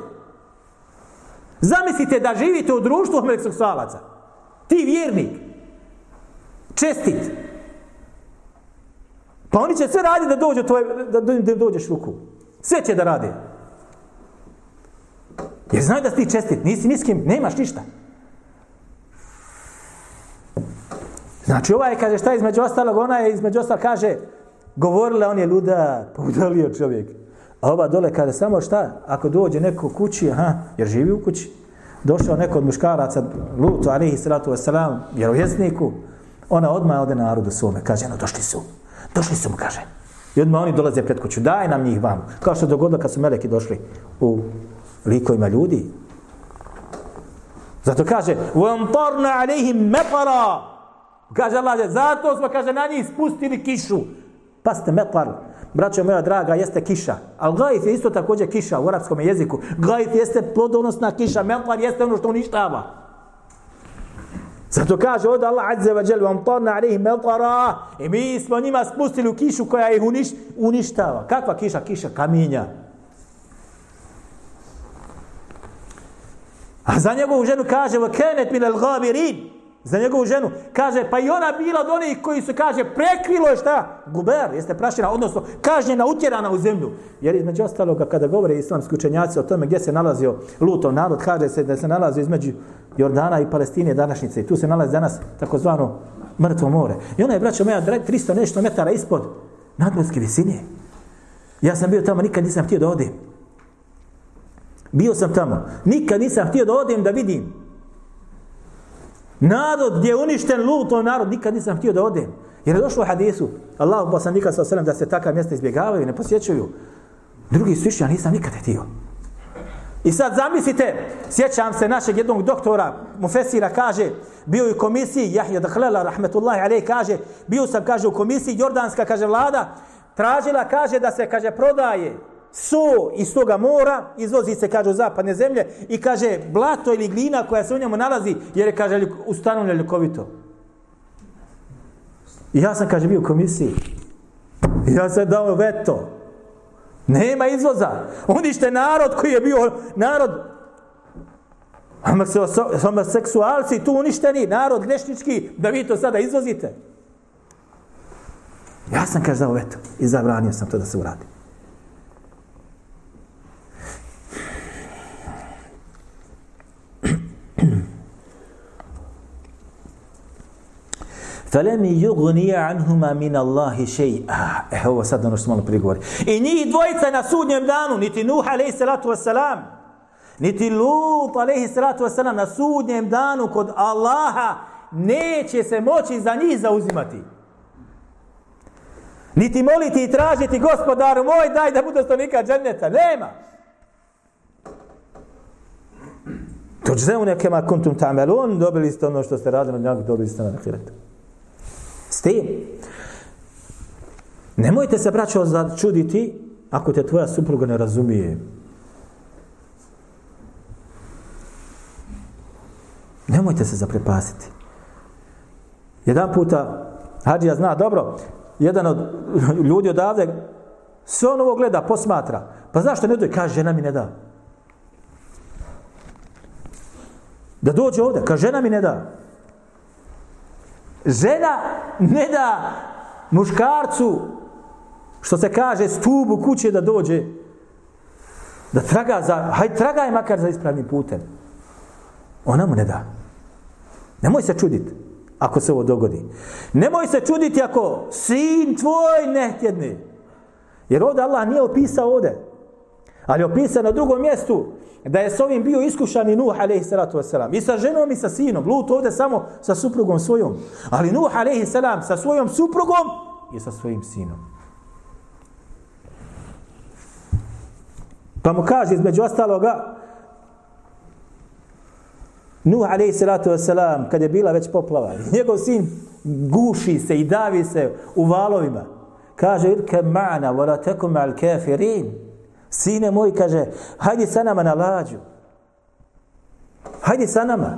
Zamislite 1.61 2.19
da 2.19 2.35
živite 2.35 2.73
u 2.73 2.79
društvu 2.79 3.19
homoseksualaca. 3.19 3.99
Ti 4.67 4.75
vjernik. 4.85 5.39
Čestit. 6.75 7.31
Pa 9.49 9.59
oni 9.59 9.77
će 9.77 9.87
sve 9.87 10.01
raditi 10.01 10.29
da 10.29 10.35
dođe 10.35 10.63
tvoje, 10.63 10.85
da, 11.11 11.21
da 11.21 11.55
dođeš 11.55 11.87
ruku. 11.89 12.13
Sve 12.61 12.83
će 12.85 12.95
da 12.95 13.03
rade. 13.03 13.33
Jer 15.73 15.83
znaju 15.83 16.01
da 16.03 16.09
si 16.09 16.15
ti 16.15 16.29
čestit. 16.29 16.63
Nisi 16.63 16.87
niskim, 16.87 17.23
nemaš 17.25 17.57
ništa. 17.57 17.81
Znači 21.45 21.73
ovaj 21.73 21.95
kaže 21.99 22.17
šta 22.17 22.31
je 22.31 22.37
između 22.37 22.61
ostalog, 22.61 22.97
ona 22.97 23.17
je 23.17 23.33
između 23.33 23.59
ostalog 23.59 23.81
kaže 23.81 24.17
govorila 24.75 25.27
on 25.27 25.39
je 25.39 25.47
luda, 25.47 26.05
poudalio 26.15 26.69
čovjek. 26.69 27.09
A 27.61 27.73
ova 27.73 27.87
dole 27.87 28.13
kaže 28.13 28.33
samo 28.33 28.61
šta, 28.61 29.01
ako 29.07 29.29
dođe 29.29 29.59
neko 29.59 29.89
kući, 29.89 30.31
aha, 30.31 30.53
jer 30.77 30.87
živi 30.87 31.11
u 31.11 31.23
kući, 31.23 31.51
došao 32.03 32.37
neko 32.37 32.57
od 32.57 32.65
muškaraca, 32.65 33.23
Lutu, 33.57 33.89
alihi 33.89 34.17
salatu 34.17 34.51
wasalam, 34.51 34.97
vjerovjesniku, 35.15 35.91
ona 36.49 36.71
odmah 36.71 37.01
ode 37.01 37.15
narodu 37.15 37.51
svome, 37.51 37.81
kaže, 37.83 38.09
no, 38.09 38.17
došli 38.17 38.41
su, 38.41 38.61
došli 39.15 39.35
su 39.35 39.49
mu, 39.49 39.55
kaže. 39.57 39.81
I 40.35 40.41
odmah 40.41 40.61
oni 40.61 40.71
dolaze 40.71 41.03
pred 41.03 41.19
kuću, 41.19 41.41
daj 41.41 41.67
nam 41.67 41.83
njih 41.83 42.03
vam. 42.03 42.25
Kao 42.39 42.55
što 42.55 42.65
je 42.65 42.69
dogodilo 42.69 42.99
kad 42.99 43.11
su 43.11 43.19
meleki 43.19 43.47
došli 43.47 43.79
u 44.19 44.39
likovima 45.06 45.48
ljudi. 45.48 45.84
Zato 47.84 48.04
kaže, 48.04 48.36
وَمْطَرْنَا 48.54 49.28
عَلَيْهِمْ 49.28 49.90
مَطَرًا 49.90 50.60
Kaže 51.34 51.56
Allah, 51.56 51.90
zato 51.90 52.36
smo, 52.36 52.48
kaže, 52.48 52.72
na 52.72 52.86
njih 52.86 53.06
spustili 53.12 53.64
kišu. 53.64 53.98
Pa 54.62 54.74
ste 54.74 54.92
metar, 54.92 55.28
braćo 55.74 56.04
moja 56.04 56.22
draga, 56.22 56.54
jeste 56.54 56.84
kiša. 56.84 57.16
Al 57.38 57.52
gajif 57.52 57.86
je 57.86 57.94
isto 57.94 58.10
također 58.10 58.50
kiša 58.50 58.80
u 58.80 58.88
arapskom 58.88 59.20
jeziku. 59.20 59.58
Gajif 59.78 60.14
jeste 60.14 60.42
plodonosna 60.54 61.10
kiša, 61.10 61.42
metar 61.42 61.80
jeste 61.80 62.04
ono 62.04 62.16
što 62.16 62.28
uništava. 62.28 62.82
Zato 64.70 64.96
kaže 64.96 65.28
od 65.28 65.44
Allah 65.44 65.64
azza 65.78 65.94
wa 65.94 66.10
jalla 66.10 66.28
vam 66.28 66.44
tarna 66.44 66.72
alejhi 66.72 66.98
matara 66.98 67.76
i 67.98 68.08
mi 68.08 68.40
smo 68.40 68.60
njima 68.60 68.84
spustili 68.84 69.28
u 69.28 69.34
kišu 69.34 69.64
koja 69.64 69.92
ih 69.92 70.02
uniš, 70.02 70.28
uništava. 70.56 71.26
Kakva 71.26 71.56
kiša? 71.56 71.80
Kiša 71.80 72.08
kamenja. 72.14 72.64
A 76.85 76.99
za 76.99 77.13
njegovu 77.13 77.45
ženu 77.45 77.63
kaže 77.69 77.97
wa 77.97 78.11
kanat 78.11 78.51
min 78.51 78.63
al-ghabirin. 78.63 79.49
Za 79.83 79.99
njegovu 79.99 80.25
ženu 80.25 80.51
kaže 80.73 81.09
pa 81.09 81.19
i 81.19 81.29
ona 81.29 81.53
bila 81.57 81.81
od 81.81 81.89
onih 81.89 82.17
koji 82.21 82.41
su 82.41 82.53
kaže 82.57 82.83
prekrilo 82.83 83.47
je 83.47 83.57
šta? 83.57 84.03
Guber, 84.07 84.53
jeste 84.53 84.73
prašina, 84.73 85.11
odnosno 85.11 85.43
kažnjena, 85.61 86.05
utjerana 86.05 86.51
u 86.51 86.57
zemlju. 86.57 86.91
Jer 87.21 87.35
između 87.35 87.63
ostaloga 87.63 88.05
kada 88.05 88.27
govore 88.27 88.59
islamski 88.59 88.95
učenjaci 88.95 89.39
o 89.39 89.43
tome 89.43 89.65
gdje 89.65 89.79
se 89.79 89.91
nalazio 89.91 90.35
luto 90.59 90.91
narod, 90.91 91.19
kaže 91.23 91.49
se 91.49 91.63
da 91.63 91.77
se 91.77 91.87
nalazi 91.87 92.21
između 92.21 92.51
Jordana 92.97 93.39
i 93.39 93.49
Palestine 93.51 93.93
današnjice. 93.93 94.41
I 94.41 94.47
tu 94.47 94.55
se 94.55 94.67
nalazi 94.67 94.91
danas 94.91 95.19
takozvano 95.39 95.99
mrtvo 96.39 96.69
more. 96.69 96.95
I 97.17 97.23
ona 97.23 97.33
je, 97.33 97.39
braćo 97.39 97.63
moja, 97.63 97.81
300 97.81 98.35
nešto 98.35 98.61
metara 98.61 98.91
ispod 98.91 99.21
nadmorske 99.77 100.19
visine. 100.19 100.59
Ja 101.61 101.75
sam 101.75 101.91
bio 101.91 102.01
tamo, 102.01 102.21
nikad 102.21 102.43
nisam 102.43 102.65
htio 102.65 102.79
da 102.79 102.89
odim. 102.89 103.32
Bio 104.93 105.15
sam 105.15 105.33
tamo. 105.33 105.65
Nikad 105.85 106.21
nisam 106.21 106.47
htio 106.47 106.65
da 106.65 106.73
odem 106.73 107.03
da 107.03 107.09
vidim. 107.09 107.53
Narod 109.39 109.99
gdje 109.99 110.09
je 110.09 110.15
uništen 110.15 110.61
luto 110.69 111.01
narod, 111.01 111.29
nikad 111.29 111.53
nisam 111.53 111.77
htio 111.77 111.93
da 111.93 112.03
odem. 112.03 112.33
Jer 112.65 112.75
je 112.75 112.81
došlo 112.81 113.03
u 113.03 113.05
hadisu, 113.05 113.49
Allahu 113.77 114.11
poslanika 114.11 114.51
sa 114.51 114.61
osalem, 114.61 114.85
da 114.85 114.93
se 114.93 115.09
takva 115.09 115.31
mjesta 115.31 115.55
izbjegavaju, 115.55 116.05
ne 116.05 116.15
posjećuju. 116.15 116.69
Drugi 117.49 117.75
su 117.75 117.87
išli, 117.87 118.07
nisam 118.07 118.33
nikad 118.33 118.53
htio. 118.61 118.85
I 120.03 120.11
sad 120.11 120.35
zamislite, 120.35 120.95
sjećam 121.29 121.73
se 121.73 121.87
našeg 121.87 122.17
jednog 122.17 122.43
doktora, 122.43 122.93
Mufesira, 123.19 123.69
kaže, 123.69 124.11
bio 124.45 124.71
u 124.71 124.77
komisiji, 124.77 125.33
Jahja 125.33 125.59
Dahlela, 125.59 126.03
rahmetullahi 126.03 126.61
alej, 126.61 126.81
kaže, 126.81 127.17
bio 127.47 127.67
sam, 127.67 127.85
kaže, 127.85 128.07
u 128.07 128.11
komisiji, 128.11 128.57
Jordanska, 128.57 129.05
kaže, 129.05 129.25
vlada, 129.25 129.75
tražila, 130.15 130.67
kaže, 130.67 130.99
da 130.99 131.11
se, 131.11 131.29
kaže, 131.29 131.51
prodaje 131.51 132.17
so 132.53 133.11
iz 133.15 133.33
toga 133.33 133.57
mora, 133.57 134.05
izvozi 134.17 134.55
se, 134.55 134.67
kaže, 134.67 134.89
u 134.89 134.93
zapadne 134.93 135.35
zemlje 135.35 135.67
i 135.89 136.01
kaže, 136.01 136.39
blato 136.51 136.93
ili 136.93 137.07
glina 137.07 137.47
koja 137.47 137.63
se 137.63 137.75
u 137.75 137.77
njemu 137.77 137.97
nalazi, 137.97 138.35
jer 138.55 138.67
je, 138.67 138.75
kaže, 138.75 139.07
ustanovlja 139.25 139.73
ljukovito. 139.73 140.27
I 142.53 142.61
ja 142.61 142.75
sam, 142.75 142.87
kaže, 142.87 143.07
bio 143.07 143.19
u 143.19 143.23
komisiji. 143.23 143.73
Ja 144.87 145.09
sam 145.09 145.29
dao 145.29 145.55
veto. 145.55 146.09
Nema 147.07 147.47
izvoza. 147.47 147.89
Unište 148.27 148.71
narod 148.71 149.15
koji 149.15 149.31
je 149.31 149.39
bio 149.39 149.71
narod 149.95 150.31
homoseksualci 152.81 153.83
tu 153.83 153.93
uništeni, 153.93 154.47
narod 154.47 154.81
grešnički, 154.81 155.49
da 155.57 155.69
vi 155.69 155.87
to 155.87 155.97
sada 155.97 156.19
izvozite. 156.19 156.73
Ja 158.93 159.05
sam 159.05 159.23
kaže 159.23 159.39
dao 159.39 159.53
veto 159.53 159.77
i 159.99 160.07
zabranio 160.07 160.51
sam 160.51 160.69
to 160.69 160.77
da 160.77 160.85
se 160.85 160.97
uradi. 160.97 161.32
فَلَمِ 171.53 171.85
يُغْنِيَ 171.85 172.55
anhuma 172.55 173.13
min 173.13 173.35
Allahi 173.35 173.85
شَيْءَ 173.85 174.25
E, 174.71 174.87
ovo 174.87 175.03
sad 175.03 175.25
ono 175.25 175.37
što 175.37 175.49
malo 175.49 175.61
prigovori. 175.61 175.99
I 176.25 176.39
njih 176.39 176.67
dvojica 176.71 177.11
na 177.11 177.23
sudnjem 177.23 177.65
danu, 177.65 177.97
niti 177.97 178.23
Nuh 178.23 178.45
alaih 178.47 178.75
salatu 178.77 179.09
wasalam, 179.09 179.57
Niti 180.39 180.69
Lut 180.69 181.35
alaih 181.35 181.69
salatu 181.73 182.03
wasalam, 182.03 182.35
na 182.35 182.45
sudnjem 182.45 183.09
danu 183.09 183.47
kod 183.53 183.71
Allaha 183.75 184.55
neće 184.91 185.63
se 185.63 185.81
moći 185.81 186.19
za 186.19 186.35
njih 186.35 186.59
zauzimati. 186.59 187.17
Niti 189.35 189.63
moliti 189.63 190.03
i 190.03 190.11
tražiti 190.11 190.59
gospodaru 190.59 191.23
moj 191.23 191.49
daj 191.53 191.71
da 191.71 191.81
bude 191.81 192.03
stanika 192.03 192.43
dženeta. 192.43 192.89
Nema. 192.89 193.29
Tođe 196.85 197.05
zemu 197.05 197.25
nekema 197.25 197.67
kuntum 197.67 197.95
tamelun, 197.95 198.59
dobili 198.59 198.91
ste 198.91 199.07
ono 199.07 199.23
što 199.23 199.37
ste 199.37 199.51
radili, 199.51 199.79
nekako 199.79 200.07
dobili 200.07 200.29
ste 200.29 200.43
na 200.43 200.51
nekiretu. 200.51 200.93
S 202.23 202.25
tim. 202.25 202.47
Nemojte 204.57 204.97
se, 204.97 205.11
braćo, 205.11 205.45
začuditi 205.45 206.41
ako 206.71 206.93
te 206.93 207.03
tvoja 207.05 207.27
supruga 207.27 207.65
ne 207.65 207.77
razumije. 207.77 208.39
Nemojte 213.27 213.65
se 213.65 213.75
zaprepasiti. 213.75 214.45
Jedan 216.05 216.33
puta, 216.33 216.89
Hadžija 217.23 217.55
zna 217.55 217.75
dobro, 217.75 218.17
jedan 218.59 218.87
od 218.87 218.97
ljudi 219.63 219.89
odavde 219.89 220.27
sve 221.05 221.29
on 221.29 221.41
ovo 221.41 221.55
gleda, 221.55 221.81
posmatra. 221.81 222.47
Pa 222.71 222.81
zašto 222.81 223.07
ne 223.07 223.15
dođe? 223.15 223.31
Kaže, 223.31 223.53
žena 223.53 223.73
mi 223.73 223.81
ne 223.81 223.91
da. 223.91 224.09
Da 227.61 227.71
dođe 227.71 228.01
ovdje, 228.01 228.25
kaže, 228.25 228.47
žena 228.47 228.61
mi 228.61 228.69
ne 228.69 228.81
da. 228.81 229.22
Žena 231.05 231.59
ne 231.99 232.27
da 232.31 232.71
muškarcu, 233.31 234.21
što 235.21 235.37
se 235.37 235.51
kaže, 235.51 235.89
stubu 235.89 236.41
kuće 236.43 236.71
da 236.71 236.81
dođe, 236.81 237.23
da 238.71 238.81
traga 238.81 239.21
za, 239.21 239.35
haj 239.35 239.75
tragaj 239.75 240.11
makar 240.11 240.39
za 240.39 240.49
ispravnim 240.49 240.87
putem. 240.87 241.21
Ona 242.45 242.65
mu 242.65 242.75
ne 242.75 242.85
da. 242.85 243.03
Nemoj 244.21 244.41
se 244.41 244.53
čuditi 244.53 244.93
ako 245.39 245.59
se 245.59 245.71
ovo 245.71 245.83
dogodi. 245.83 246.25
Nemoj 246.73 247.07
se 247.07 247.19
čuditi 247.19 247.61
ako 247.61 248.07
sin 248.11 248.75
tvoj 248.77 249.33
nehtjedni. 249.33 249.97
Jer 250.89 251.03
ovdje 251.03 251.23
Allah 251.23 251.47
nije 251.47 251.61
opisao 251.61 252.13
ovdje. 252.13 252.45
Ali 253.25 253.41
je 253.41 253.45
opisao 253.45 253.83
na 253.83 253.91
drugom 253.91 254.21
mjestu 254.21 254.65
da 255.05 255.19
je 255.19 255.29
s 255.29 255.39
ovim 255.39 255.63
bio 255.63 255.81
iskušan 255.81 256.29
i 256.29 256.35
Nuh 256.35 256.59
alaihi 256.59 256.83
salatu 256.83 257.17
wasalam. 257.17 257.55
I 257.57 257.61
sa 257.61 257.77
ženom 257.77 258.11
i 258.11 258.15
sa 258.15 258.29
sinom. 258.29 258.67
Lut 258.67 258.91
ovdje 258.91 259.11
samo 259.11 259.45
sa 259.61 259.75
suprugom 259.75 260.19
svojom. 260.19 260.57
Ali 260.89 261.11
Nuh 261.11 261.35
alaihi 261.35 261.65
salam 261.65 262.01
sa 262.03 262.17
svojom 262.17 262.49
suprugom 262.49 263.07
i 263.55 263.59
sa 263.59 263.71
svojim 263.71 264.03
sinom. 264.03 264.37
Pa 268.41 268.53
mu 268.53 268.63
kaže 268.65 268.93
između 268.93 269.23
ostaloga 269.23 269.95
Nuh 272.63 272.91
alaihi 272.91 273.13
salatu 273.13 273.49
wasalam 273.49 274.09
kad 274.09 274.21
je 274.21 274.29
bila 274.29 274.51
već 274.51 274.71
poplava. 274.71 275.11
Njegov 275.33 275.57
sin 275.57 275.87
guši 276.23 276.99
se 276.99 277.19
i 277.19 277.23
davi 277.23 277.63
se 277.63 277.95
u 278.15 278.25
valovima. 278.25 278.85
Kaže 279.35 279.71
irke 279.71 279.97
ma'na 279.97 280.53
wala 280.53 280.83
tekum 280.83 281.17
al 281.17 281.31
kafirin. 281.31 282.32
Sine 282.73 283.11
moj, 283.11 283.35
kaže, 283.35 283.65
hajdi 283.97 284.27
sa 284.27 284.43
nama 284.43 284.63
na 284.63 284.73
lađu. 284.73 285.17
Hajdi 287.01 287.27
sa 287.27 287.43
nama. 287.43 287.77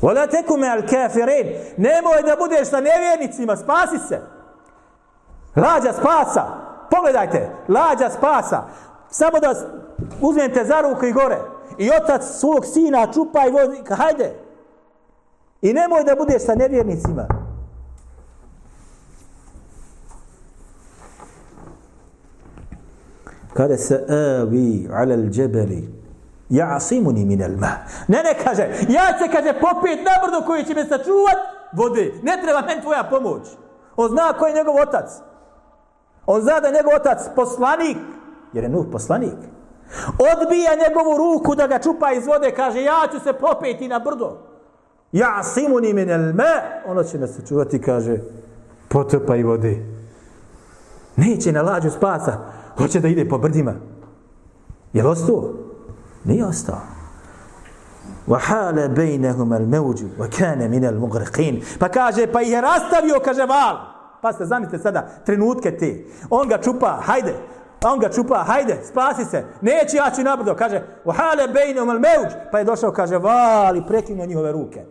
Vola 0.00 0.26
tekume 0.26 0.68
al 0.68 0.82
kafirin. 0.82 1.46
Nemoj 1.76 2.22
da 2.26 2.36
budeš 2.36 2.68
sa 2.68 2.80
nevjernicima, 2.80 3.56
spasi 3.56 3.98
se. 4.08 4.20
Lađa 5.56 5.92
spasa. 5.92 6.44
Pogledajte, 6.90 7.50
lađa 7.68 8.10
spasa. 8.10 8.62
Samo 9.10 9.38
da 9.40 9.54
uzmete 10.20 10.64
za 10.64 10.80
ruku 10.80 11.06
i 11.06 11.12
gore. 11.12 11.38
I 11.78 11.90
otac 11.90 12.24
svog 12.24 12.66
sina 12.66 13.12
čupa 13.12 13.46
i 13.46 13.50
vozi. 13.50 13.82
Hajde. 13.90 14.34
I 15.62 15.72
nemoj 15.72 16.04
da 16.04 16.14
budeš 16.14 16.44
sa 16.44 16.54
nevjernicima. 16.54 17.26
Kada 23.54 23.76
se 23.76 24.04
avi 24.08 24.88
ala 24.92 25.14
al-jabali 25.14 25.88
ya'simuni 26.50 27.24
min 27.24 27.42
al-ma. 27.42 27.72
Ne 28.08 28.22
ne 28.22 28.34
kaže, 28.44 28.62
ja 28.88 29.18
se 29.18 29.28
kaže 29.32 29.52
popet 29.60 29.98
na 30.04 30.12
brdo 30.24 30.46
koji 30.46 30.64
će 30.64 30.74
me 30.74 30.84
sačuvat 30.84 31.38
vode. 31.72 32.12
Ne 32.22 32.38
treba 32.42 32.60
meni 32.60 32.82
tvoja 32.82 33.04
pomoć. 33.10 33.42
On 33.96 34.10
zna 34.10 34.32
ko 34.32 34.46
je 34.46 34.54
njegov 34.54 34.76
otac. 34.76 35.10
On 36.26 36.42
zna 36.42 36.60
da 36.60 36.66
je 36.66 36.74
njegov 36.74 36.94
otac 36.94 37.18
poslanik, 37.36 37.96
jer 38.52 38.64
je 38.64 38.70
Nuh 38.70 38.86
poslanik. 38.92 39.38
Odbija 40.08 40.88
njegovu 40.88 41.16
ruku 41.18 41.54
da 41.54 41.66
ga 41.66 41.78
čupa 41.78 42.12
iz 42.12 42.26
vode, 42.26 42.50
kaže, 42.50 42.82
ja 42.82 43.00
ću 43.12 43.20
se 43.20 43.32
popeti 43.32 43.88
na 43.88 43.98
brdo. 43.98 44.38
Ja 45.12 45.34
asimuni 45.38 45.92
min 45.92 46.10
el 46.10 46.32
ono 46.86 47.04
će 47.04 47.18
me 47.18 47.26
sačuvati, 47.26 47.82
kaže, 47.82 48.18
potopaj 48.88 49.42
vode. 49.42 49.86
Neće 51.16 51.52
na 51.52 51.62
lađu 51.62 51.90
spasa. 51.90 52.38
Hoće 52.77 52.99
da 52.99 53.07
ide 53.07 53.29
po 53.29 53.37
brdima. 53.37 53.73
Je 54.93 55.03
li 55.03 55.09
ostao? 55.09 55.53
Nije 56.23 56.45
ostao. 56.45 56.95
وحال 58.27 58.87
بينهما 58.87 59.57
الموج 59.57 60.03
وكان 60.19 60.71
من 60.71 60.85
المغرقين 60.85 61.63
pa 61.79 61.89
kaže 61.89 62.27
pa 62.27 62.41
je 62.41 62.61
rastavio 62.61 63.19
kaže 63.25 63.45
val 63.45 63.77
pa 64.21 64.33
ste 64.33 64.45
zamislite 64.45 64.83
sada 64.83 65.07
trenutke 65.25 65.77
te 65.77 66.05
on 66.29 66.47
ga 66.47 66.57
čupa 66.57 66.99
hajde 67.01 67.33
on 67.85 67.99
ga 67.99 68.09
čupa 68.09 68.43
hajde 68.43 68.79
spasi 68.89 69.25
se 69.25 69.43
neće 69.61 69.97
jaći 69.97 70.23
nabrdo 70.23 70.55
kaže 70.55 70.81
وحال 71.05 71.53
بينهما 71.53 71.93
الموج 71.93 72.31
pa 72.51 72.59
je 72.59 72.65
došao 72.65 72.91
kaže 72.91 73.17
val 73.17 73.77
i 73.77 73.87
prekinuo 73.87 74.25
njihove 74.25 74.51
ruke 74.51 74.85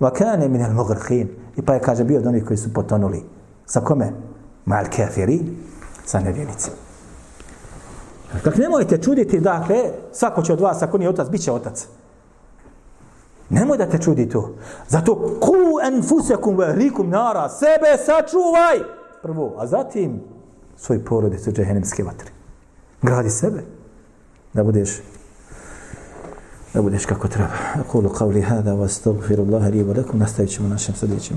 وكان 0.00 0.50
من 0.50 0.64
المغرقين 0.64 1.28
i 1.56 1.62
pa 1.62 1.74
je 1.74 1.80
kaže 1.80 2.04
bio 2.04 2.18
od 2.18 2.26
onih 2.26 2.44
koji 2.44 2.56
su 2.56 2.72
potonuli 2.72 3.24
sa 3.66 3.80
kome 3.80 4.12
mal 4.64 4.84
kafirin 4.96 5.56
sa 6.11 6.19
nevjernicima 6.19 6.75
Kako 8.43 8.59
nemojte 8.59 8.97
čuditi, 8.97 9.39
dakle, 9.39 9.77
svako 10.13 10.41
će 10.41 10.53
od 10.53 10.59
vas, 10.59 10.81
ako 10.81 10.97
nije 10.97 11.09
otac, 11.09 11.29
bit 11.29 11.41
će 11.41 11.51
otac. 11.51 11.87
Nemoj 13.49 13.77
da 13.77 13.89
te 13.89 13.97
čudi 13.97 14.29
to. 14.29 14.55
Zato 14.87 15.15
ku 15.15 15.55
enfusekum 15.83 16.57
vehlikum 16.57 17.09
nara, 17.09 17.49
sebe 17.49 17.97
sačuvaj 18.05 18.79
prvo, 19.21 19.55
a 19.57 19.67
zatim 19.67 20.21
svoj 20.77 21.05
porodicu 21.05 21.49
u 21.49 21.53
džehennemske 21.53 22.03
vatre. 22.03 22.31
Gradi 23.01 23.29
sebe 23.29 23.63
da 24.53 24.63
budeš 24.63 25.01
da 26.73 26.81
budeš 26.81 27.05
kako 27.05 27.27
treba. 27.27 27.49
Kulu 27.91 28.09
qavli 28.09 28.41
hada 28.41 28.71
wa 28.71 28.85
astagfirullaha 28.85 29.67
li 29.67 29.83
wa 29.83 29.97
lakum 29.97 30.19
nastavit 30.19 30.51
ćemo 30.51 30.69
našem 30.69 30.95
sljedećem 30.95 31.29